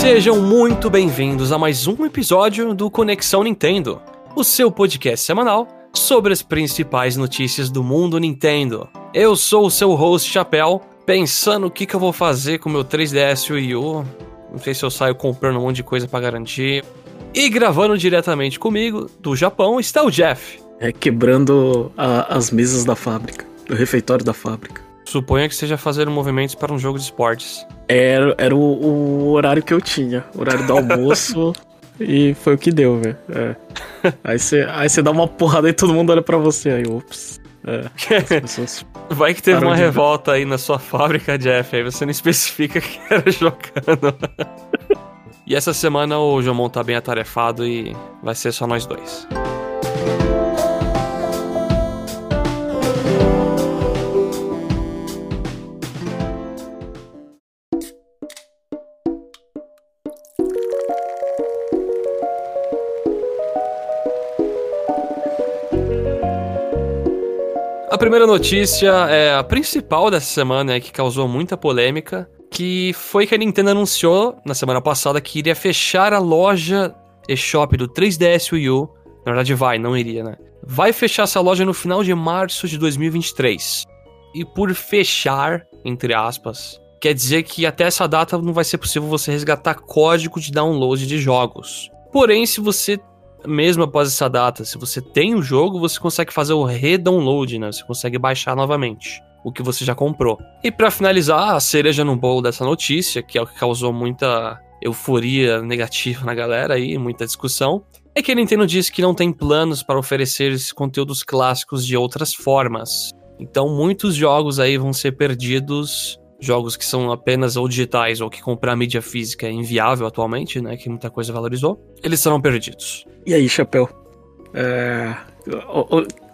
[0.00, 4.00] Sejam muito bem-vindos a mais um episódio do Conexão Nintendo,
[4.34, 8.88] o seu podcast semanal sobre as principais notícias do mundo Nintendo.
[9.12, 12.72] Eu sou o seu host Chapéu, pensando o que, que eu vou fazer com o
[12.72, 14.02] meu 3DS Wii U.
[14.50, 16.82] Não sei se eu saio comprando um monte de coisa para garantir.
[17.34, 20.62] E gravando diretamente comigo, do Japão, está o Jeff.
[20.80, 24.80] É quebrando a, as mesas da fábrica, do refeitório da fábrica.
[25.04, 27.66] Suponha que seja fazendo movimentos para um jogo de esportes.
[27.92, 31.52] Era, era o, o horário que eu tinha, horário do almoço,
[31.98, 33.16] e foi o que deu, velho.
[33.28, 33.56] É.
[34.22, 37.40] Aí você aí dá uma porrada e todo mundo olha pra você, aí, ops.
[37.66, 37.90] É,
[39.10, 43.00] Vai que teve uma revolta aí na sua fábrica, Jeff, aí você não especifica que
[43.10, 44.16] era jogando.
[45.46, 49.26] e essa semana o Jomon tá bem atarefado e vai ser só nós dois.
[68.00, 73.34] Primeira notícia é a principal dessa semana, é, que causou muita polêmica, que foi que
[73.34, 76.94] a Nintendo anunciou na semana passada que iria fechar a loja
[77.28, 78.88] eShop do 3DS Wii U.
[79.18, 80.36] Na verdade, vai, não iria, né?
[80.66, 83.84] Vai fechar essa loja no final de março de 2023.
[84.34, 89.10] E por fechar, entre aspas, quer dizer que até essa data não vai ser possível
[89.10, 91.90] você resgatar código de download de jogos.
[92.10, 92.98] Porém, se você
[93.46, 97.72] mesmo após essa data, se você tem o jogo, você consegue fazer o redownload, né?
[97.72, 100.38] Você consegue baixar novamente o que você já comprou.
[100.62, 104.60] E para finalizar, a cereja no bolo dessa notícia, que é o que causou muita
[104.82, 107.82] euforia negativa na galera aí, muita discussão,
[108.14, 111.96] é que a Nintendo disse que não tem planos para oferecer esses conteúdos clássicos de
[111.96, 113.10] outras formas.
[113.38, 118.42] Então muitos jogos aí vão ser perdidos jogos que são apenas ou digitais ou que
[118.42, 120.76] comprar mídia física é inviável atualmente, né?
[120.76, 123.06] Que muita coisa valorizou, eles serão perdidos.
[123.26, 123.88] E aí, Chapéu?
[124.54, 125.14] É...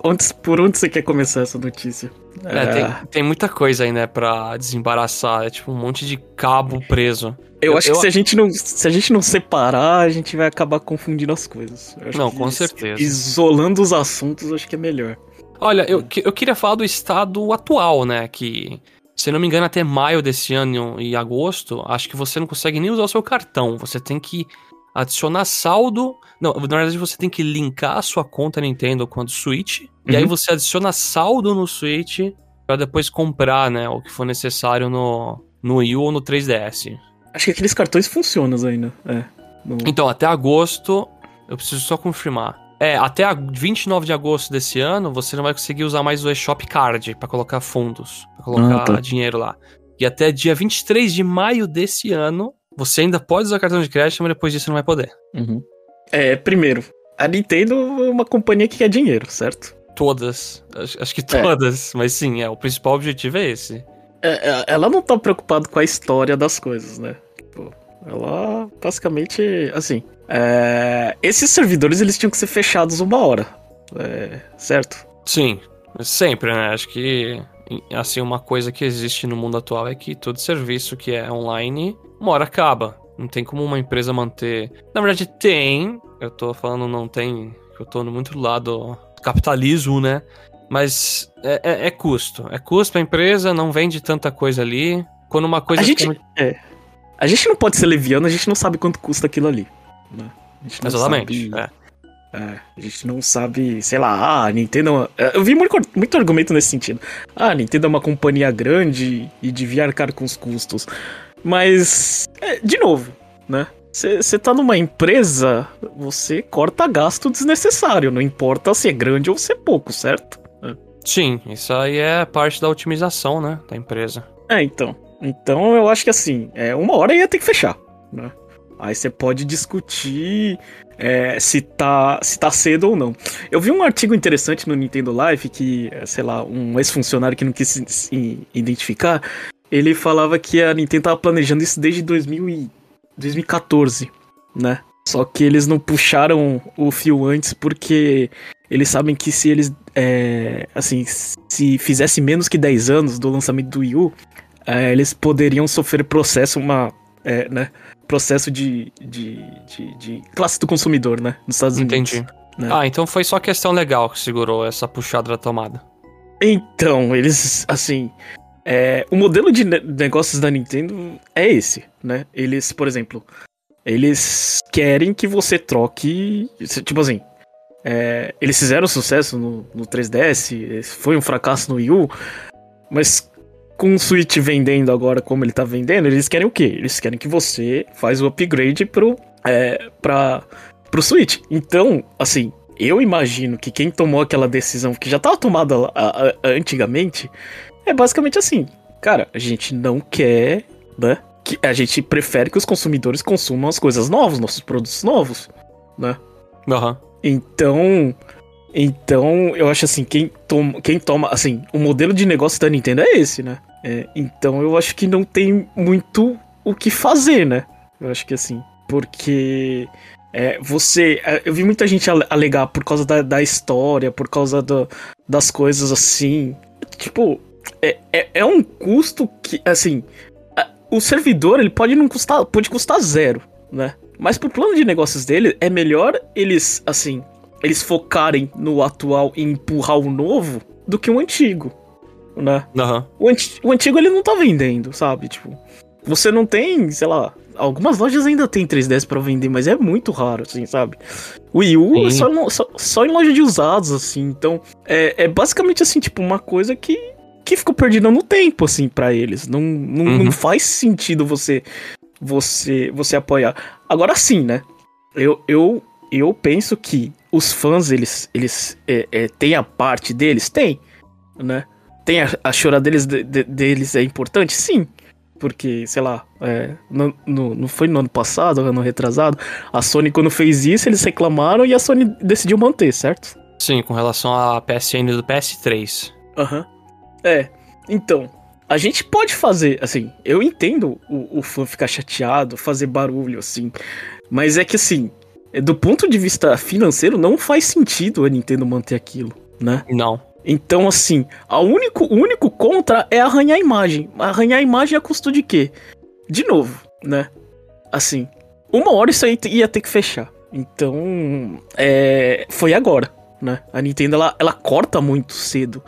[0.03, 2.11] Onde, por onde você quer começar essa notícia?
[2.45, 2.66] É, é...
[2.66, 5.45] Tem, tem, muita coisa aí, né, pra desembaraçar.
[5.45, 7.37] É tipo um monte de cabo preso.
[7.61, 7.95] Eu, eu acho eu...
[7.95, 11.33] que se a, gente não, se a gente não separar, a gente vai acabar confundindo
[11.33, 11.97] as coisas.
[12.15, 13.00] Não, com certeza.
[13.00, 15.16] Isolando os assuntos, acho que é melhor.
[15.59, 18.28] Olha, eu, eu queria falar do estado atual, né?
[18.28, 18.81] Que
[19.16, 22.78] se não me engano, até maio desse ano e agosto, acho que você não consegue
[22.78, 23.78] nem usar o seu cartão.
[23.78, 24.47] Você tem que
[24.94, 26.15] adicionar saldo.
[26.38, 29.81] Não, na verdade, você tem que linkar a sua conta Nintendo com a do Switch.
[29.81, 29.88] Uhum.
[30.09, 30.28] E aí uhum.
[30.28, 32.21] você adiciona saldo no Switch
[32.66, 33.88] para depois comprar, né?
[33.88, 36.98] O que for necessário no, no Wii U ou no 3DS.
[37.33, 38.93] Acho que aqueles cartões funcionam ainda.
[39.06, 39.25] É,
[39.65, 39.78] no...
[39.87, 41.09] Então, até agosto,
[41.48, 42.66] eu preciso só confirmar.
[42.78, 46.31] É, até a 29 de agosto desse ano, você não vai conseguir usar mais o
[46.31, 49.00] eShop Card para colocar fundos, pra colocar ah, tá.
[49.00, 49.56] dinheiro lá.
[49.98, 54.22] E até dia 23 de maio desse ano, você ainda pode usar cartão de crédito,
[54.22, 55.10] mas depois disso não vai poder.
[55.34, 55.62] Uhum.
[56.12, 56.84] É, primeiro,
[57.19, 59.75] a Nintendo é uma companhia que quer dinheiro, certo?
[59.94, 60.62] Todas.
[60.75, 61.42] Acho, acho que é.
[61.42, 61.98] todas, é.
[61.98, 63.82] mas sim, é, o principal objetivo é esse.
[64.22, 67.16] É, é ela não tá preocupada com a história das coisas, né?
[67.36, 67.72] Tipo,
[68.06, 69.42] ela basicamente,
[69.75, 73.47] assim, é, esses servidores eles tinham que ser fechados uma hora,
[73.97, 75.06] é, certo?
[75.25, 75.60] Sim,
[76.00, 76.69] sempre, né?
[76.69, 77.42] Acho que
[77.92, 81.97] assim uma coisa que existe no mundo atual é que todo serviço que é online
[82.20, 82.98] uma hora acaba.
[83.19, 84.70] Não tem como uma empresa manter.
[84.94, 86.00] Na verdade tem.
[86.20, 87.54] Eu tô falando não tem.
[87.78, 90.22] Eu tô muito do lado do capitalismo, né?
[90.69, 92.47] Mas é, é, é custo.
[92.50, 95.04] É custo pra empresa, não vende tanta coisa ali.
[95.28, 95.82] Quando uma coisa.
[95.82, 96.56] A gente, é,
[97.19, 99.66] a gente não pode ser leviano, a gente não sabe quanto custa aquilo ali.
[100.11, 100.31] Né?
[100.84, 101.50] Exatamente.
[101.50, 101.87] Sabe, é.
[102.33, 105.09] É, a gente não sabe, sei lá, ah, a Nintendo.
[105.17, 107.00] É, eu vi muito, muito argumento nesse sentido.
[107.34, 110.87] Ah, a Nintendo é uma companhia grande e devia arcar com os custos.
[111.43, 113.11] Mas, é, de novo,
[113.49, 113.66] né?
[113.93, 115.66] Você tá numa empresa,
[115.97, 120.39] você corta gasto desnecessário, não importa se é grande ou se é pouco, certo?
[120.63, 120.77] É.
[121.03, 124.22] Sim, isso aí é parte da otimização, né, da empresa.
[124.51, 124.95] É, então.
[125.22, 127.75] Então eu acho que assim, é, uma hora ia ter que fechar,
[128.13, 128.30] né?
[128.78, 130.59] Aí você pode discutir
[130.99, 133.15] é, se, tá, se tá cedo ou não.
[133.51, 137.53] Eu vi um artigo interessante no Nintendo Live que, sei lá, um ex-funcionário que não
[137.53, 139.23] quis se, identificar,
[139.71, 142.71] ele falava que a Nintendo tava planejando isso desde 2000 e
[143.17, 144.11] 2014,
[144.55, 144.81] né?
[145.09, 148.28] Só que eles não puxaram o fio antes porque
[148.69, 151.05] eles sabem que se eles, é, assim,
[151.49, 154.13] se fizesse menos que 10 anos do lançamento do Wii U,
[154.67, 156.93] é, eles poderiam sofrer processo, uma,
[157.25, 157.71] é, né?
[158.06, 161.36] Processo de, de, de, de, classe do consumidor, né?
[161.47, 162.12] Nos Estados Unidos.
[162.12, 162.26] Entendi.
[162.58, 162.68] Né?
[162.72, 165.82] Ah, então foi só questão legal que segurou essa puxada da tomada.
[166.41, 168.10] Então, eles, assim.
[168.64, 172.26] É, o modelo de negócios da Nintendo é esse, né?
[172.34, 173.24] Eles, por exemplo,
[173.84, 176.50] Eles querem que você troque.
[176.84, 177.20] Tipo assim.
[177.84, 182.10] É, eles fizeram sucesso no, no 3DS, foi um fracasso no Wii U,
[182.91, 183.30] mas
[183.77, 186.65] com o Switch vendendo agora como ele tá vendendo, eles querem o quê?
[186.65, 190.43] Eles querem que você faz o upgrade pro, é, pra,
[190.91, 191.39] pro Switch.
[191.51, 196.34] Então, assim, eu imagino que quem tomou aquela decisão que já estava tomada a, a,
[196.45, 197.31] antigamente
[197.84, 198.67] é basicamente assim,
[199.01, 200.65] cara, a gente não quer,
[200.99, 201.19] né?
[201.45, 205.49] Que a gente prefere que os consumidores consumam as coisas novas, nossos produtos novos,
[205.97, 206.17] né?
[206.67, 206.97] Uhum.
[207.23, 208.15] Então,
[208.75, 213.03] então eu acho assim, quem toma, quem toma, assim, o modelo de negócio da Nintendo
[213.03, 213.59] é esse, né?
[213.88, 217.65] É, então eu acho que não tem muito o que fazer, né?
[218.00, 219.88] Eu acho que assim, porque
[220.33, 221.21] é, você.
[221.24, 224.88] É, eu vi muita gente alegar por causa da, da história, por causa do,
[225.28, 226.56] das coisas assim.
[226.98, 227.41] Tipo,
[227.80, 230.03] é, é, é, um custo que, assim.
[230.91, 232.44] O servidor ele pode não custar.
[232.44, 233.41] Pode custar zero,
[233.71, 233.94] né?
[234.18, 237.22] Mas pro plano de negócios dele, é melhor eles, assim.
[237.62, 241.85] Eles focarem no atual e empurrar o novo do que o antigo.
[242.36, 242.66] Né?
[242.74, 243.04] Uhum.
[243.18, 245.28] O, anti, o antigo ele não tá vendendo, sabe?
[245.28, 245.56] Tipo,
[246.04, 250.12] você não tem, sei lá, algumas lojas ainda tem 3DS para vender, mas é muito
[250.12, 250.97] raro, assim, sabe?
[251.53, 254.22] O Wii U é só, só, só, em loja de usados, assim.
[254.22, 256.99] Então, é, é basicamente assim, tipo, uma coisa que,
[257.44, 259.49] que ficou perdida no tempo, assim, para eles.
[259.49, 260.25] Não, não, uhum.
[260.25, 261.62] não faz sentido você
[262.21, 263.54] você você apoiar.
[263.88, 264.62] Agora sim, né?
[265.14, 265.82] Eu, eu,
[266.12, 270.49] eu penso que os fãs, eles, eles é, é, têm a parte deles?
[270.49, 270.78] Tem,
[271.38, 271.64] né?
[272.06, 274.54] Tem a, a chorar deles, de, de, deles é importante?
[274.54, 274.87] Sim.
[275.40, 279.37] Porque, sei lá, é, no, no, não foi no ano passado, ano retrasado,
[279.70, 283.38] a Sony quando fez isso, eles reclamaram e a Sony decidiu manter, certo?
[283.58, 286.12] Sim, com relação à PSN do PS3.
[286.38, 286.58] Aham.
[286.61, 286.64] Uhum.
[287.25, 287.50] É,
[287.88, 288.30] então,
[288.68, 293.73] a gente pode fazer, assim, eu entendo o, o fã ficar chateado, fazer barulho, assim,
[294.30, 295.11] mas é que, assim,
[295.62, 299.85] do ponto de vista financeiro, não faz sentido a Nintendo manter aquilo, né?
[299.90, 300.20] Não.
[300.47, 304.09] Então, assim, a único, o único contra é arranhar a imagem.
[304.16, 305.73] Arranhar a imagem a custo de quê?
[306.31, 307.28] De novo, né?
[307.90, 308.28] Assim,
[308.73, 310.31] uma hora isso aí ia ter que fechar.
[310.52, 313.12] Então, é, foi agora,
[313.43, 313.61] né?
[313.73, 315.83] A Nintendo, ela, ela corta muito cedo.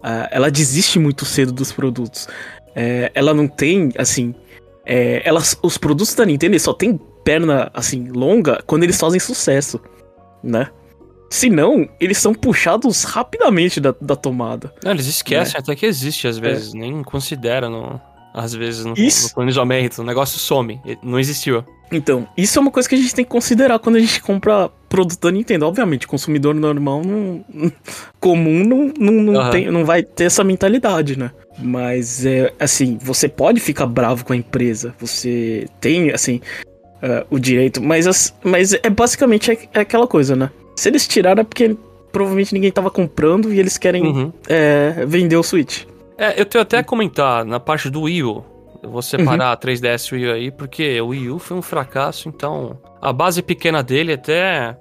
[0.00, 2.28] Uh, ela desiste muito cedo dos produtos.
[2.74, 4.34] É, ela não tem, assim...
[4.84, 9.80] É, elas, os produtos da Nintendo só tem perna, assim, longa quando eles fazem sucesso,
[10.42, 10.68] né?
[11.32, 14.70] Se não, eles são puxados rapidamente da, da tomada.
[14.84, 15.60] Não, eles esquecem né?
[15.60, 16.78] até que existe às vezes, é.
[16.78, 17.98] nem consideram
[18.34, 21.64] às vezes no, no, planejamento, o negócio some, não existiu.
[21.90, 24.68] Então, isso é uma coisa que a gente tem que considerar quando a gente compra
[24.90, 25.66] produto da Nintendo.
[25.66, 27.42] Obviamente, consumidor normal não,
[28.20, 29.50] comum não, não, não, uhum.
[29.50, 31.30] tem, não vai ter essa mentalidade, né?
[31.58, 36.42] Mas, é, assim, você pode ficar bravo com a empresa, você tem, assim,
[37.02, 40.50] uh, o direito, mas, mas é basicamente é, é aquela coisa, né?
[40.76, 41.76] Se eles tiraram é porque
[42.12, 44.32] provavelmente ninguém tava comprando e eles querem uhum.
[44.48, 45.84] é, vender o Switch.
[46.18, 48.44] É, eu tenho até a comentar na parte do Wii U.
[48.82, 49.52] Eu vou separar uhum.
[49.52, 52.78] a 3DS e o Wii U aí, porque o Wii U foi um fracasso, então
[53.00, 54.76] a base pequena dele até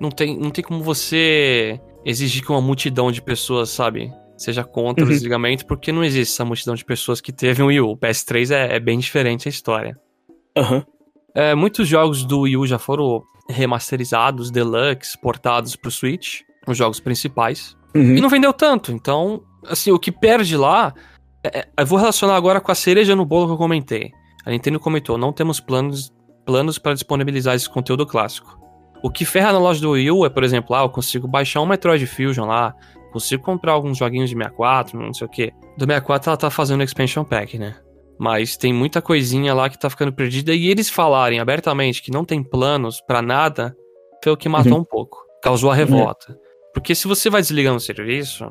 [0.00, 5.04] não tem, não tem como você exigir que uma multidão de pessoas, sabe, seja contra
[5.04, 5.10] uhum.
[5.10, 7.90] o desligamento, porque não existe essa multidão de pessoas que teve um Wii U.
[7.92, 9.96] O PS3 é, é bem diferente a história.
[10.56, 10.76] Aham.
[10.76, 10.93] Uhum.
[11.34, 17.00] É, muitos jogos do Wii U já foram remasterizados, deluxe, portados pro Switch, os jogos
[17.00, 17.76] principais.
[17.94, 18.16] Uhum.
[18.16, 20.94] E não vendeu tanto, então, assim, o que perde lá.
[21.42, 24.12] É, é, eu vou relacionar agora com a cereja no bolo que eu comentei.
[24.46, 26.12] A Nintendo comentou: não temos planos,
[26.44, 28.58] planos para disponibilizar esse conteúdo clássico.
[29.02, 31.60] O que ferra na loja do Wii U é, por exemplo, ah, eu consigo baixar
[31.60, 32.74] um Metroid Fusion lá,
[33.12, 35.52] consigo comprar alguns joguinhos de 64, não sei o que.
[35.76, 37.76] Do 64 ela tá fazendo expansion pack, né?
[38.18, 42.24] Mas tem muita coisinha lá que tá ficando perdida e eles falarem abertamente que não
[42.24, 43.76] tem planos para nada
[44.22, 44.78] foi o que matou uhum.
[44.78, 45.18] um pouco.
[45.42, 46.32] Causou a revolta.
[46.32, 46.38] Uhum.
[46.72, 48.50] Porque se você vai desligando o serviço,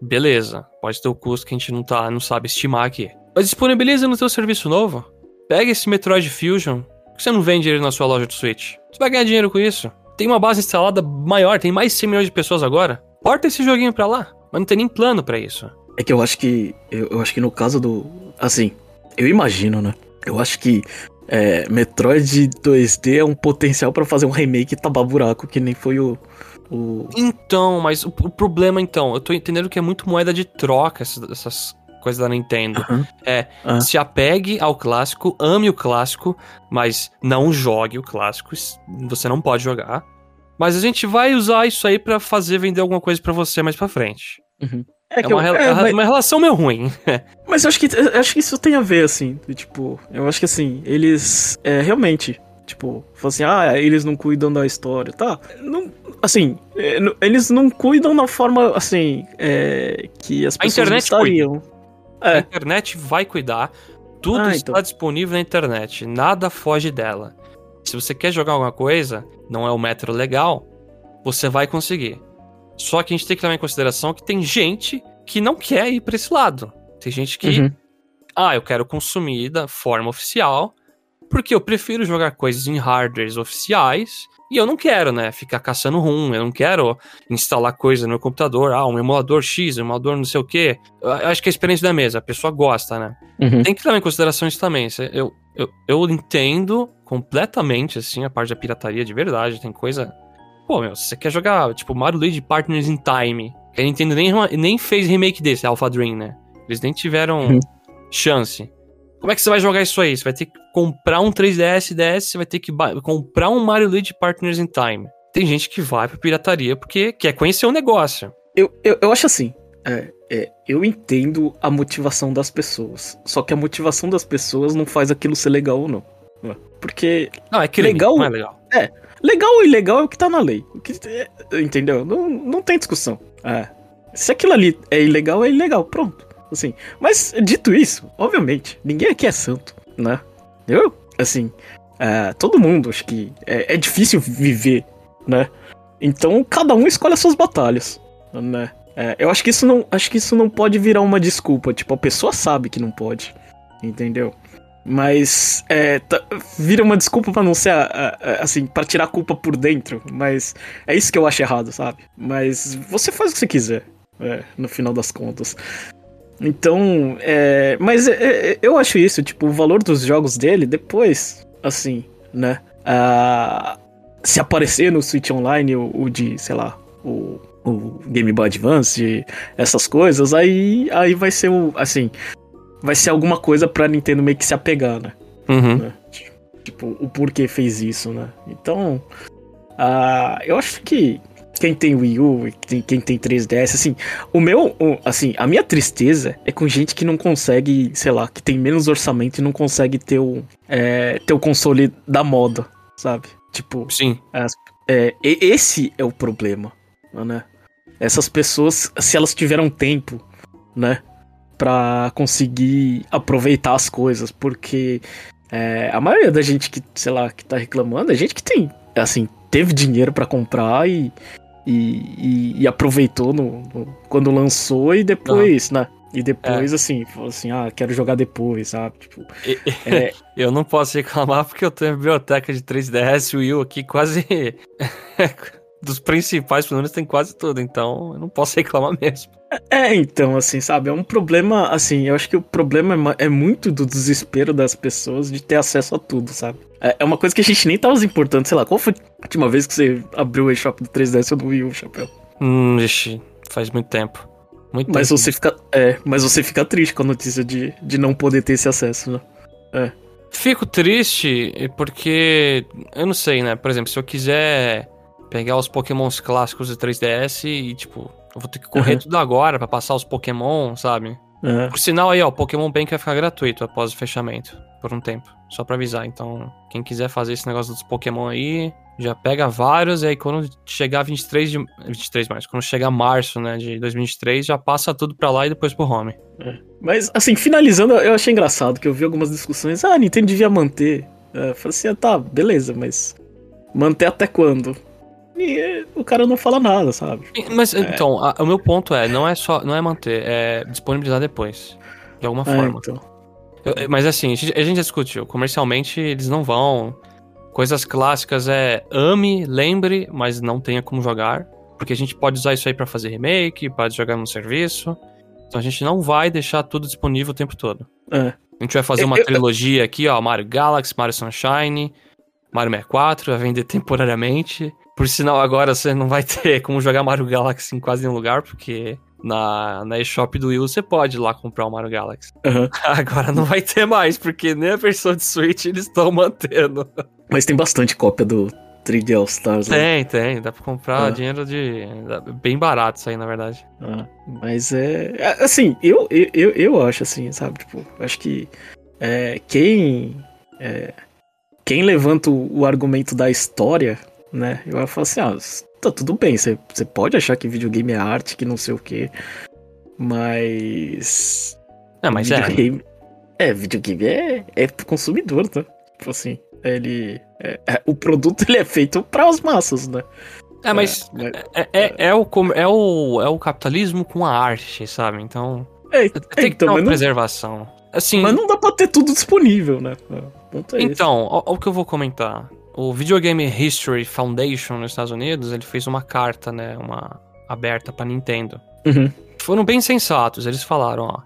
[0.00, 3.10] beleza, pode ter o custo que a gente não, tá, não sabe estimar aqui.
[3.34, 5.04] Mas disponibiliza no teu serviço novo.
[5.48, 6.82] Pega esse Metroid Fusion,
[7.16, 8.76] que você não vende ele na sua loja de Switch.
[8.92, 9.90] Você vai ganhar dinheiro com isso.
[10.16, 13.02] Tem uma base instalada maior, tem mais de 100 milhões de pessoas agora.
[13.22, 14.32] Porta esse joguinho pra lá.
[14.52, 15.70] Mas não tem nem plano para isso.
[15.98, 16.74] É que eu acho que.
[16.90, 18.06] Eu acho que no caso do.
[18.38, 18.72] Assim,
[19.18, 19.92] eu imagino, né?
[20.24, 20.82] Eu acho que
[21.26, 25.98] é, Metroid 2D é um potencial para fazer um remake tapar buraco, que nem foi
[25.98, 26.16] o.
[26.70, 27.08] o...
[27.16, 31.02] Então, mas o, o, problema, então, eu tô entendendo que é muito moeda de troca
[31.02, 32.84] essas, essas coisas da Nintendo.
[32.88, 33.04] Uhum.
[33.26, 33.80] É, uhum.
[33.80, 36.36] se apegue ao clássico, ame o clássico,
[36.70, 38.50] mas não jogue o clássico.
[39.08, 40.02] Você não pode jogar.
[40.58, 43.76] Mas a gente vai usar isso aí para fazer vender alguma coisa para você mais
[43.76, 44.42] pra frente.
[44.60, 44.84] Uhum.
[45.10, 45.92] É, é uma, eu, é, mas...
[45.92, 46.92] uma relação meio ruim.
[47.48, 49.38] mas eu acho que, eu acho que isso tem a ver, assim.
[49.54, 51.58] Tipo, eu acho que assim, eles.
[51.64, 52.40] É, realmente.
[52.66, 55.40] Tipo, falou assim, ah, eles não cuidam da história, tá?
[55.62, 61.10] Não, assim, é, eles não cuidam na forma, assim, é, que as pessoas a internet
[61.10, 61.62] gostariam.
[62.20, 62.30] É.
[62.34, 63.72] A internet vai cuidar.
[64.20, 64.82] Tudo ah, está então.
[64.82, 66.04] disponível na internet.
[66.04, 67.34] Nada foge dela.
[67.84, 70.66] Se você quer jogar alguma coisa, não é o metro legal,
[71.24, 72.20] você vai conseguir.
[72.78, 75.88] Só que a gente tem que levar em consideração que tem gente que não quer
[75.92, 76.72] ir para esse lado.
[77.00, 77.72] Tem gente que, uhum.
[78.34, 80.72] ah, eu quero consumir da forma oficial,
[81.28, 85.98] porque eu prefiro jogar coisas em hardwares oficiais e eu não quero, né, ficar caçando
[85.98, 86.96] rum, eu não quero
[87.28, 90.78] instalar coisa no meu computador, ah, um emulador X, um emulador não sei o quê.
[91.02, 93.16] Eu acho que é a experiência da mesa, a pessoa gosta, né?
[93.40, 93.62] Uhum.
[93.62, 94.88] Tem que levar em consideração isso também.
[95.12, 100.14] Eu, eu, eu entendo completamente, assim, a parte da pirataria de verdade, tem coisa...
[100.68, 104.30] Pô, meu, se você quer jogar, tipo, Mario Luigi Partners in Time, a Nintendo nem,
[104.52, 106.36] nem fez remake desse, Alpha Dream, né?
[106.68, 107.60] Eles nem tiveram uhum.
[108.10, 108.70] chance.
[109.18, 110.14] Como é que você vai jogar isso aí?
[110.14, 112.70] Você vai ter que comprar um 3DS DS, você vai ter que
[113.02, 115.08] comprar um Mario Luigi Partners in Time.
[115.32, 118.30] Tem gente que vai pra pirataria porque quer conhecer o negócio.
[118.54, 119.54] Eu, eu, eu acho assim.
[119.86, 123.18] É, é, eu entendo a motivação das pessoas.
[123.24, 126.04] Só que a motivação das pessoas não faz aquilo ser legal ou não.
[126.78, 127.30] Porque.
[127.50, 128.16] Não, é que legal.
[128.16, 128.60] Não é legal.
[128.72, 128.90] É.
[129.22, 130.64] Legal ou ilegal é o que tá na lei.
[130.74, 131.28] O que, é,
[131.60, 132.04] entendeu?
[132.04, 133.18] Não, não tem discussão.
[133.42, 133.68] É.
[134.14, 135.84] Se aquilo ali é ilegal, é ilegal.
[135.84, 136.74] Pronto assim.
[137.00, 140.20] Mas, dito isso, obviamente, ninguém aqui é santo, né?
[140.66, 141.46] Eu, assim,
[141.94, 144.84] uh, todo mundo, acho que é, é, difícil viver,
[145.26, 145.48] né?
[146.00, 148.00] Então, cada um escolhe as suas batalhas,
[148.32, 148.70] né?
[148.96, 151.94] É, eu acho que isso não, acho que isso não pode virar uma desculpa, tipo,
[151.94, 153.34] a pessoa sabe que não pode,
[153.82, 154.34] entendeu?
[154.88, 156.22] Mas é, tá,
[156.58, 157.72] vira uma desculpa para não ser
[158.40, 160.02] assim, para tirar a culpa por dentro.
[160.10, 160.54] Mas
[160.86, 161.98] é isso que eu acho errado, sabe?
[162.16, 163.82] Mas você faz o que você quiser,
[164.18, 165.54] é, no final das contas.
[166.40, 171.46] Então, é, mas é, é, eu acho isso, tipo, o valor dos jogos dele depois,
[171.62, 172.60] assim, né?
[174.22, 179.24] Se aparecer no Switch Online o, o, de, sei lá, o, o Game Boy Advance,
[179.56, 182.10] essas coisas, aí, aí vai ser o, assim,
[182.82, 185.12] vai ser alguma coisa pra Nintendo meio que se apegar, né?
[185.48, 185.76] Uhum.
[185.78, 185.92] né?
[186.62, 188.28] Tipo, o porquê fez isso, né?
[188.46, 189.02] Então,
[189.72, 191.20] uh, eu acho que
[191.58, 193.96] quem tem Wii U, quem, quem tem 3DS, assim,
[194.32, 198.42] o meu, assim, a minha tristeza é com gente que não consegue, sei lá, que
[198.42, 202.66] tem menos orçamento e não consegue ter o, é, ter o console da moda,
[202.96, 203.28] sabe?
[203.52, 204.18] Tipo, sim.
[204.32, 204.52] As,
[204.86, 206.72] é, esse é o problema,
[207.12, 207.44] né?
[207.98, 210.24] Essas pessoas, se elas tiveram tempo,
[210.76, 211.02] né,
[211.58, 215.02] para conseguir aproveitar as coisas, porque
[215.50, 218.70] é, a maioria da gente que, sei lá, que tá reclamando é gente que tem,
[218.94, 221.12] assim, teve dinheiro para comprar e,
[221.66, 221.74] e,
[222.16, 225.88] e, e aproveitou no, no, quando lançou e depois, né?
[226.14, 226.74] E depois, é.
[226.74, 228.98] assim, falou assim, ah, quero jogar depois, sabe?
[228.98, 229.26] Tipo,
[229.84, 230.12] é...
[230.36, 234.26] eu não posso reclamar porque eu tenho a biblioteca de 3DS Wii aqui quase...
[235.80, 239.30] Dos principais, pelo menos, tem quase tudo, então eu não posso reclamar mesmo.
[239.70, 243.28] É, então, assim, sabe, é um problema, assim, eu acho que o problema é, é
[243.28, 246.58] muito do desespero das pessoas de ter acesso a tudo, sabe?
[246.80, 248.92] É, é uma coisa que a gente nem tava se importando, sei lá, qual foi
[248.92, 252.08] a última vez que você abriu o eShop do 3DS ou do Wii U, Chapéu?
[252.40, 254.28] Hum, ixi, faz muito tempo.
[254.72, 255.18] Muito mas tempo.
[255.18, 258.52] você fica, é, mas você fica triste com a notícia de, de não poder ter
[258.52, 259.20] esse acesso, né?
[259.72, 259.92] É.
[260.30, 263.56] Fico triste porque, eu não sei, né?
[263.56, 264.88] Por exemplo, se eu quiser
[265.30, 268.98] pegar os pokémons clássicos do 3DS e, tipo, eu vou ter que correr uhum.
[269.00, 271.18] tudo agora para passar os Pokémon, sabe?
[271.42, 271.68] Uhum.
[271.68, 275.00] Por sinal aí, ó, o Pokémon Bank vai ficar gratuito após o fechamento, por um
[275.00, 275.28] tempo.
[275.50, 276.04] Só pra avisar.
[276.04, 280.48] Então, quem quiser fazer esse negócio dos Pokémon aí, já pega vários, e aí quando
[280.66, 281.58] chegar 23 de.
[281.86, 285.72] 23 mais, quando chegar março, né, de 2023, já passa tudo pra lá e depois
[285.72, 286.14] pro home.
[286.40, 286.58] É.
[286.80, 289.84] Mas, assim, finalizando, eu achei engraçado que eu vi algumas discussões.
[289.84, 291.06] Ah, a Nintendo devia manter.
[291.32, 293.14] É, eu falei assim, ah, tá, beleza, mas.
[293.74, 294.76] Manter até quando?
[295.38, 297.26] E o cara não fala nada, sabe?
[297.50, 297.80] Mas é.
[297.80, 301.78] então, a, o meu ponto é, não é só, não é manter, é disponibilizar depois.
[302.20, 302.80] De alguma é, forma.
[302.82, 303.00] Então.
[303.64, 306.96] Eu, mas assim, a gente, já discutiu, comercialmente eles não vão.
[307.52, 311.46] Coisas clássicas é ame, lembre, mas não tenha como jogar.
[311.76, 314.96] Porque a gente pode usar isso aí para fazer remake, pode jogar no serviço.
[315.46, 317.86] Então a gente não vai deixar tudo disponível o tempo todo.
[318.10, 318.32] É.
[318.60, 321.92] A gente vai fazer uma eu, trilogia aqui, ó, Mario Galaxy, Mario Sunshine,
[322.52, 324.72] Mario 64, vai vender temporariamente.
[324.98, 328.42] Por sinal, agora você não vai ter como jogar Mario Galaxy em quase nenhum lugar,
[328.42, 332.32] porque na, na eShop do Wii você pode ir lá comprar o Mario Galaxy.
[332.44, 332.68] Uhum.
[332.82, 336.84] Agora não vai ter mais, porque nem a versão de Switch eles estão mantendo.
[337.30, 338.48] Mas tem bastante cópia do
[338.84, 339.68] 3D All Stars.
[339.68, 339.76] Né?
[339.76, 340.42] Tem, tem.
[340.42, 341.86] Dá pra comprar dinheiro de.
[342.42, 343.64] Bem barato isso aí, na verdade.
[343.80, 344.04] Ah,
[344.42, 345.14] mas é.
[345.16, 347.60] é assim, eu, eu, eu acho assim, sabe?
[347.60, 348.48] Tipo, acho que.
[348.98, 350.16] É, quem.
[350.58, 350.92] É,
[351.64, 353.96] quem levanta o argumento da história,
[354.32, 354.62] né?
[354.66, 355.36] Eu falo assim, ah,
[355.80, 356.56] tá tudo bem, você
[356.94, 359.10] pode achar que videogame é arte, que não sei o quê,
[359.96, 361.58] mas...
[362.02, 362.84] É, mas videogame,
[363.38, 363.48] é.
[363.48, 365.64] É, videogame é, é consumidor, tá?
[365.98, 367.20] Tipo assim, ele...
[367.40, 370.02] É, é, o produto ele é feito para as massas, né?
[370.64, 371.10] É, mas
[371.54, 375.22] é, é, é, é, o, é, o, é o capitalismo com a arte, sabe?
[375.22, 375.66] Então.
[375.92, 377.58] É, tem que então, ter uma preservação.
[377.58, 379.96] Não, assim, mas não dá pra ter tudo disponível, né?
[380.72, 382.50] É então, o, o que eu vou comentar.
[382.80, 386.78] O Videogame History Foundation nos Estados Unidos, ele fez uma carta, né?
[386.78, 388.60] Uma aberta pra Nintendo.
[388.86, 389.10] Uhum.
[389.42, 390.46] Foram bem sensatos.
[390.46, 391.22] Eles falaram, ó.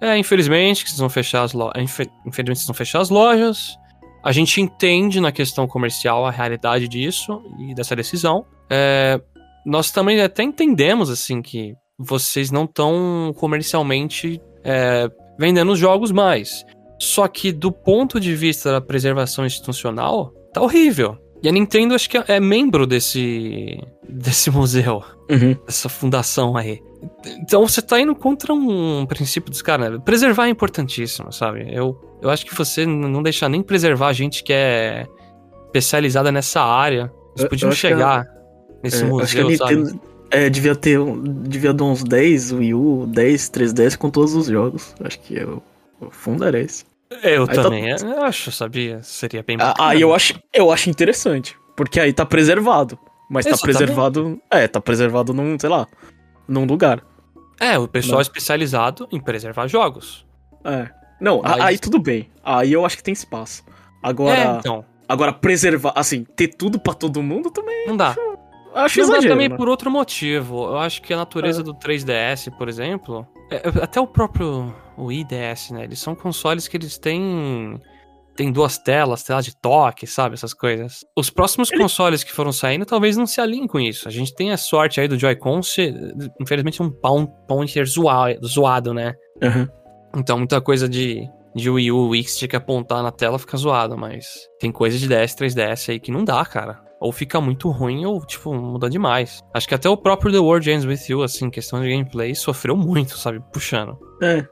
[0.00, 1.82] É, infelizmente, que vocês vão fechar as lojas.
[2.24, 3.76] Infelizmente, vocês vão fechar as lojas.
[4.24, 8.46] A gente entende na questão comercial a realidade disso e dessa decisão.
[8.70, 9.20] É,
[9.66, 16.64] nós também até entendemos, assim, que vocês não estão comercialmente é, vendendo os jogos mais.
[16.98, 21.18] Só que do ponto de vista da preservação institucional, tá horrível.
[21.42, 25.54] E a Nintendo acho que é membro desse, desse museu, uhum.
[25.66, 26.82] dessa fundação aí.
[27.42, 29.98] Então você tá indo contra um princípio dos caras, né?
[30.02, 31.68] Preservar é importantíssimo, sabe?
[31.70, 35.06] Eu, eu acho que você não deixar nem preservar a gente que é
[35.66, 37.12] especializada nessa área.
[37.36, 38.30] Eles podiam chegar que,
[38.84, 40.98] nesse é, museu, acho que a Nintendo, é, devia ter
[41.42, 44.94] devia dar uns 10 Wii U, 10, 3DS com todos os jogos.
[45.04, 45.62] Acho que eu,
[46.00, 46.84] eu fundaria isso.
[47.22, 48.26] Eu aí tá também tá...
[48.26, 49.02] acho, sabia?
[49.02, 49.88] Seria bem ah, bacana.
[49.90, 51.56] Aí eu acho, eu acho interessante.
[51.76, 52.98] Porque aí tá preservado.
[53.30, 53.74] Mas tá Exatamente.
[53.74, 54.40] tá preservado.
[54.50, 55.86] É, tá preservado num, sei lá,
[56.48, 57.02] num lugar.
[57.60, 58.22] É, o pessoal Não.
[58.22, 60.26] especializado em preservar jogos.
[60.64, 60.88] É.
[61.20, 61.60] Não, Mas...
[61.60, 62.28] aí tudo bem.
[62.44, 63.64] Aí eu acho que tem espaço.
[64.02, 64.38] Agora.
[64.38, 64.84] É, então.
[65.08, 67.86] Agora, preservar, assim, ter tudo para todo mundo também.
[67.86, 68.10] Não dá.
[68.10, 68.20] Acho,
[68.74, 69.56] acho Não exagero, dá também né?
[69.56, 70.64] por outro motivo.
[70.64, 71.64] Eu acho que a natureza é.
[71.64, 73.26] do 3DS, por exemplo.
[73.50, 75.84] É, até o próprio o IDS, né?
[75.84, 77.80] Eles são consoles que eles têm
[78.36, 80.34] tem duas telas, tela de toque, sabe?
[80.34, 81.04] Essas coisas.
[81.16, 81.80] Os próximos Ele...
[81.80, 84.06] consoles que foram saindo talvez não se alinhem com isso.
[84.06, 85.94] A gente tem a sorte aí do Joy-Con ser,
[86.40, 86.90] infelizmente, um
[87.48, 89.14] pointer zoado, zoado né?
[89.42, 89.66] Uhum.
[90.16, 93.96] Então, muita coisa de, de Wii U, Wii que que apontar na tela fica zoado,
[93.96, 96.84] mas tem coisa de DS, 3DS aí que não dá, cara.
[97.00, 99.42] Ou fica muito ruim ou, tipo, muda demais.
[99.52, 102.76] Acho que até o próprio The World Ends With You, assim, questão de gameplay, sofreu
[102.76, 103.42] muito, sabe?
[103.52, 103.98] Puxando.
[104.22, 104.46] É,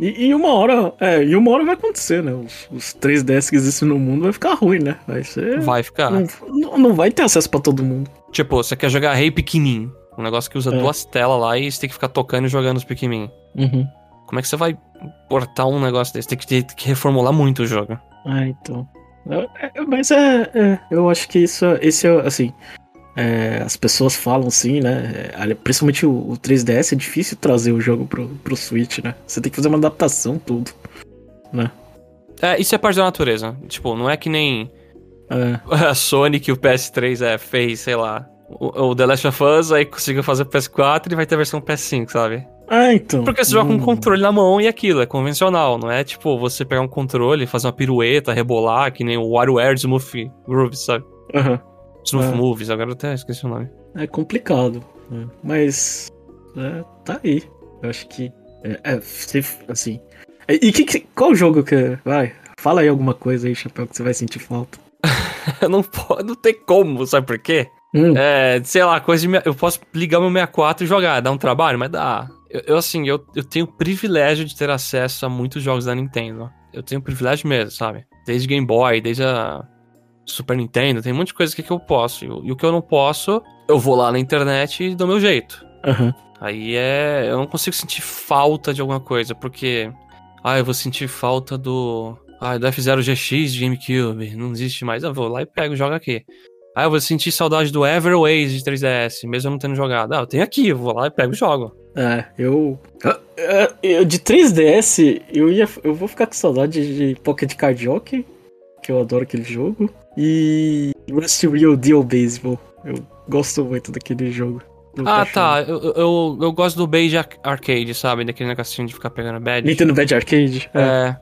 [0.00, 2.32] e, e, uma hora, é, e uma hora vai acontecer, né?
[2.32, 4.96] Os, os 3DS que existem no mundo vai ficar ruim, né?
[5.06, 5.60] Vai ser.
[5.60, 6.10] Vai ficar.
[6.10, 8.10] Não, não vai ter acesso para todo mundo.
[8.32, 9.92] Tipo, você quer jogar Rei pequenininho.
[10.16, 10.78] Um negócio que usa é.
[10.78, 13.30] duas telas lá e você tem que ficar tocando e jogando os pequenininhos.
[13.54, 13.86] Uhum.
[14.26, 14.78] Como é que você vai
[15.28, 16.28] portar um negócio desse?
[16.28, 17.98] Tem que, ter, que reformular muito o jogo.
[18.24, 18.88] Ah, então.
[19.28, 22.52] É, mas é, é, Eu acho que isso, esse é, assim.
[23.16, 25.30] É, as pessoas falam assim, né?
[25.32, 29.14] É, principalmente o, o, 3DS é difícil trazer o jogo pro, pro Switch, né?
[29.26, 30.70] Você tem que fazer uma adaptação, tudo,
[31.52, 31.70] né?
[32.40, 33.56] É, isso é parte da natureza.
[33.68, 34.70] Tipo, não é que nem
[35.28, 35.60] é.
[35.88, 39.72] a Sony que o PS3 é, fez, sei lá, o, o The Last of Us,
[39.72, 42.46] aí conseguiu fazer o PS4 e vai ter a versão PS5, sabe?
[42.68, 43.24] Ah, então.
[43.24, 43.58] Porque você hum.
[43.58, 46.80] joga com um controle na mão e aquilo, é convencional, não é tipo você pegar
[46.80, 51.04] um controle, fazer uma pirueta, rebolar, que nem o WarioWare Smooth Groove, sabe?
[51.34, 51.52] Aham.
[51.52, 51.69] Uhum.
[52.04, 52.34] Smooth é.
[52.34, 53.68] Movies, agora eu até esqueci o nome.
[53.94, 55.26] É complicado, né?
[55.42, 56.08] mas
[56.56, 57.42] é, tá aí.
[57.82, 58.32] Eu acho que
[58.64, 59.00] é, é
[59.68, 60.00] assim.
[60.48, 62.32] E que, qual jogo que vai?
[62.58, 64.78] Fala aí alguma coisa aí, chapéu, que você vai sentir falta.
[65.68, 67.68] não pode, não tem como, sabe por quê?
[67.94, 68.14] Hum.
[68.16, 69.42] É, sei lá, coisa de.
[69.44, 72.28] Eu posso ligar meu 64 e jogar, dá um trabalho, mas dá.
[72.48, 75.94] Eu, eu, assim, eu, eu tenho o privilégio de ter acesso a muitos jogos da
[75.94, 76.50] Nintendo.
[76.72, 78.04] Eu tenho o privilégio mesmo, sabe?
[78.26, 79.64] Desde Game Boy, desde a
[80.32, 82.24] Super Nintendo, tem um monte de coisa que, que eu posso.
[82.24, 85.20] E, e, o que eu não posso, eu vou lá na internet e dou meu
[85.20, 85.64] jeito.
[85.86, 86.12] Uhum.
[86.40, 87.26] Aí é.
[87.28, 89.92] Eu não consigo sentir falta de alguma coisa, porque.
[90.42, 92.16] Ah, eu vou sentir falta do.
[92.40, 94.34] Ah, do F0 GX de GameCube.
[94.34, 95.02] Não existe mais.
[95.02, 96.24] Eu vou lá e pego e jogo aqui.
[96.74, 100.14] Ah, eu vou sentir saudade do Everways de 3DS, mesmo eu não tendo jogado.
[100.14, 101.74] Ah, eu tenho aqui, eu vou lá e pego e jogo.
[101.96, 102.78] É, eu,
[103.82, 104.04] eu.
[104.04, 105.68] de 3DS, eu ia.
[105.82, 108.24] Eu vou ficar com saudade de Pocket Card Jockey,
[108.82, 109.92] que eu adoro aquele jogo.
[110.22, 112.60] E Rust Real Deal Baseball.
[112.84, 112.94] Eu
[113.26, 114.62] gosto muito daquele jogo.
[115.06, 115.62] Ah, tá.
[115.66, 118.24] Eu, eu, eu, gosto do Badge Arcade, sabe?
[118.24, 119.66] Daquele negocinho de ficar pegando badge.
[119.66, 120.70] Nintendo Badge Arcade?
[120.74, 120.80] É.
[120.80, 121.16] é.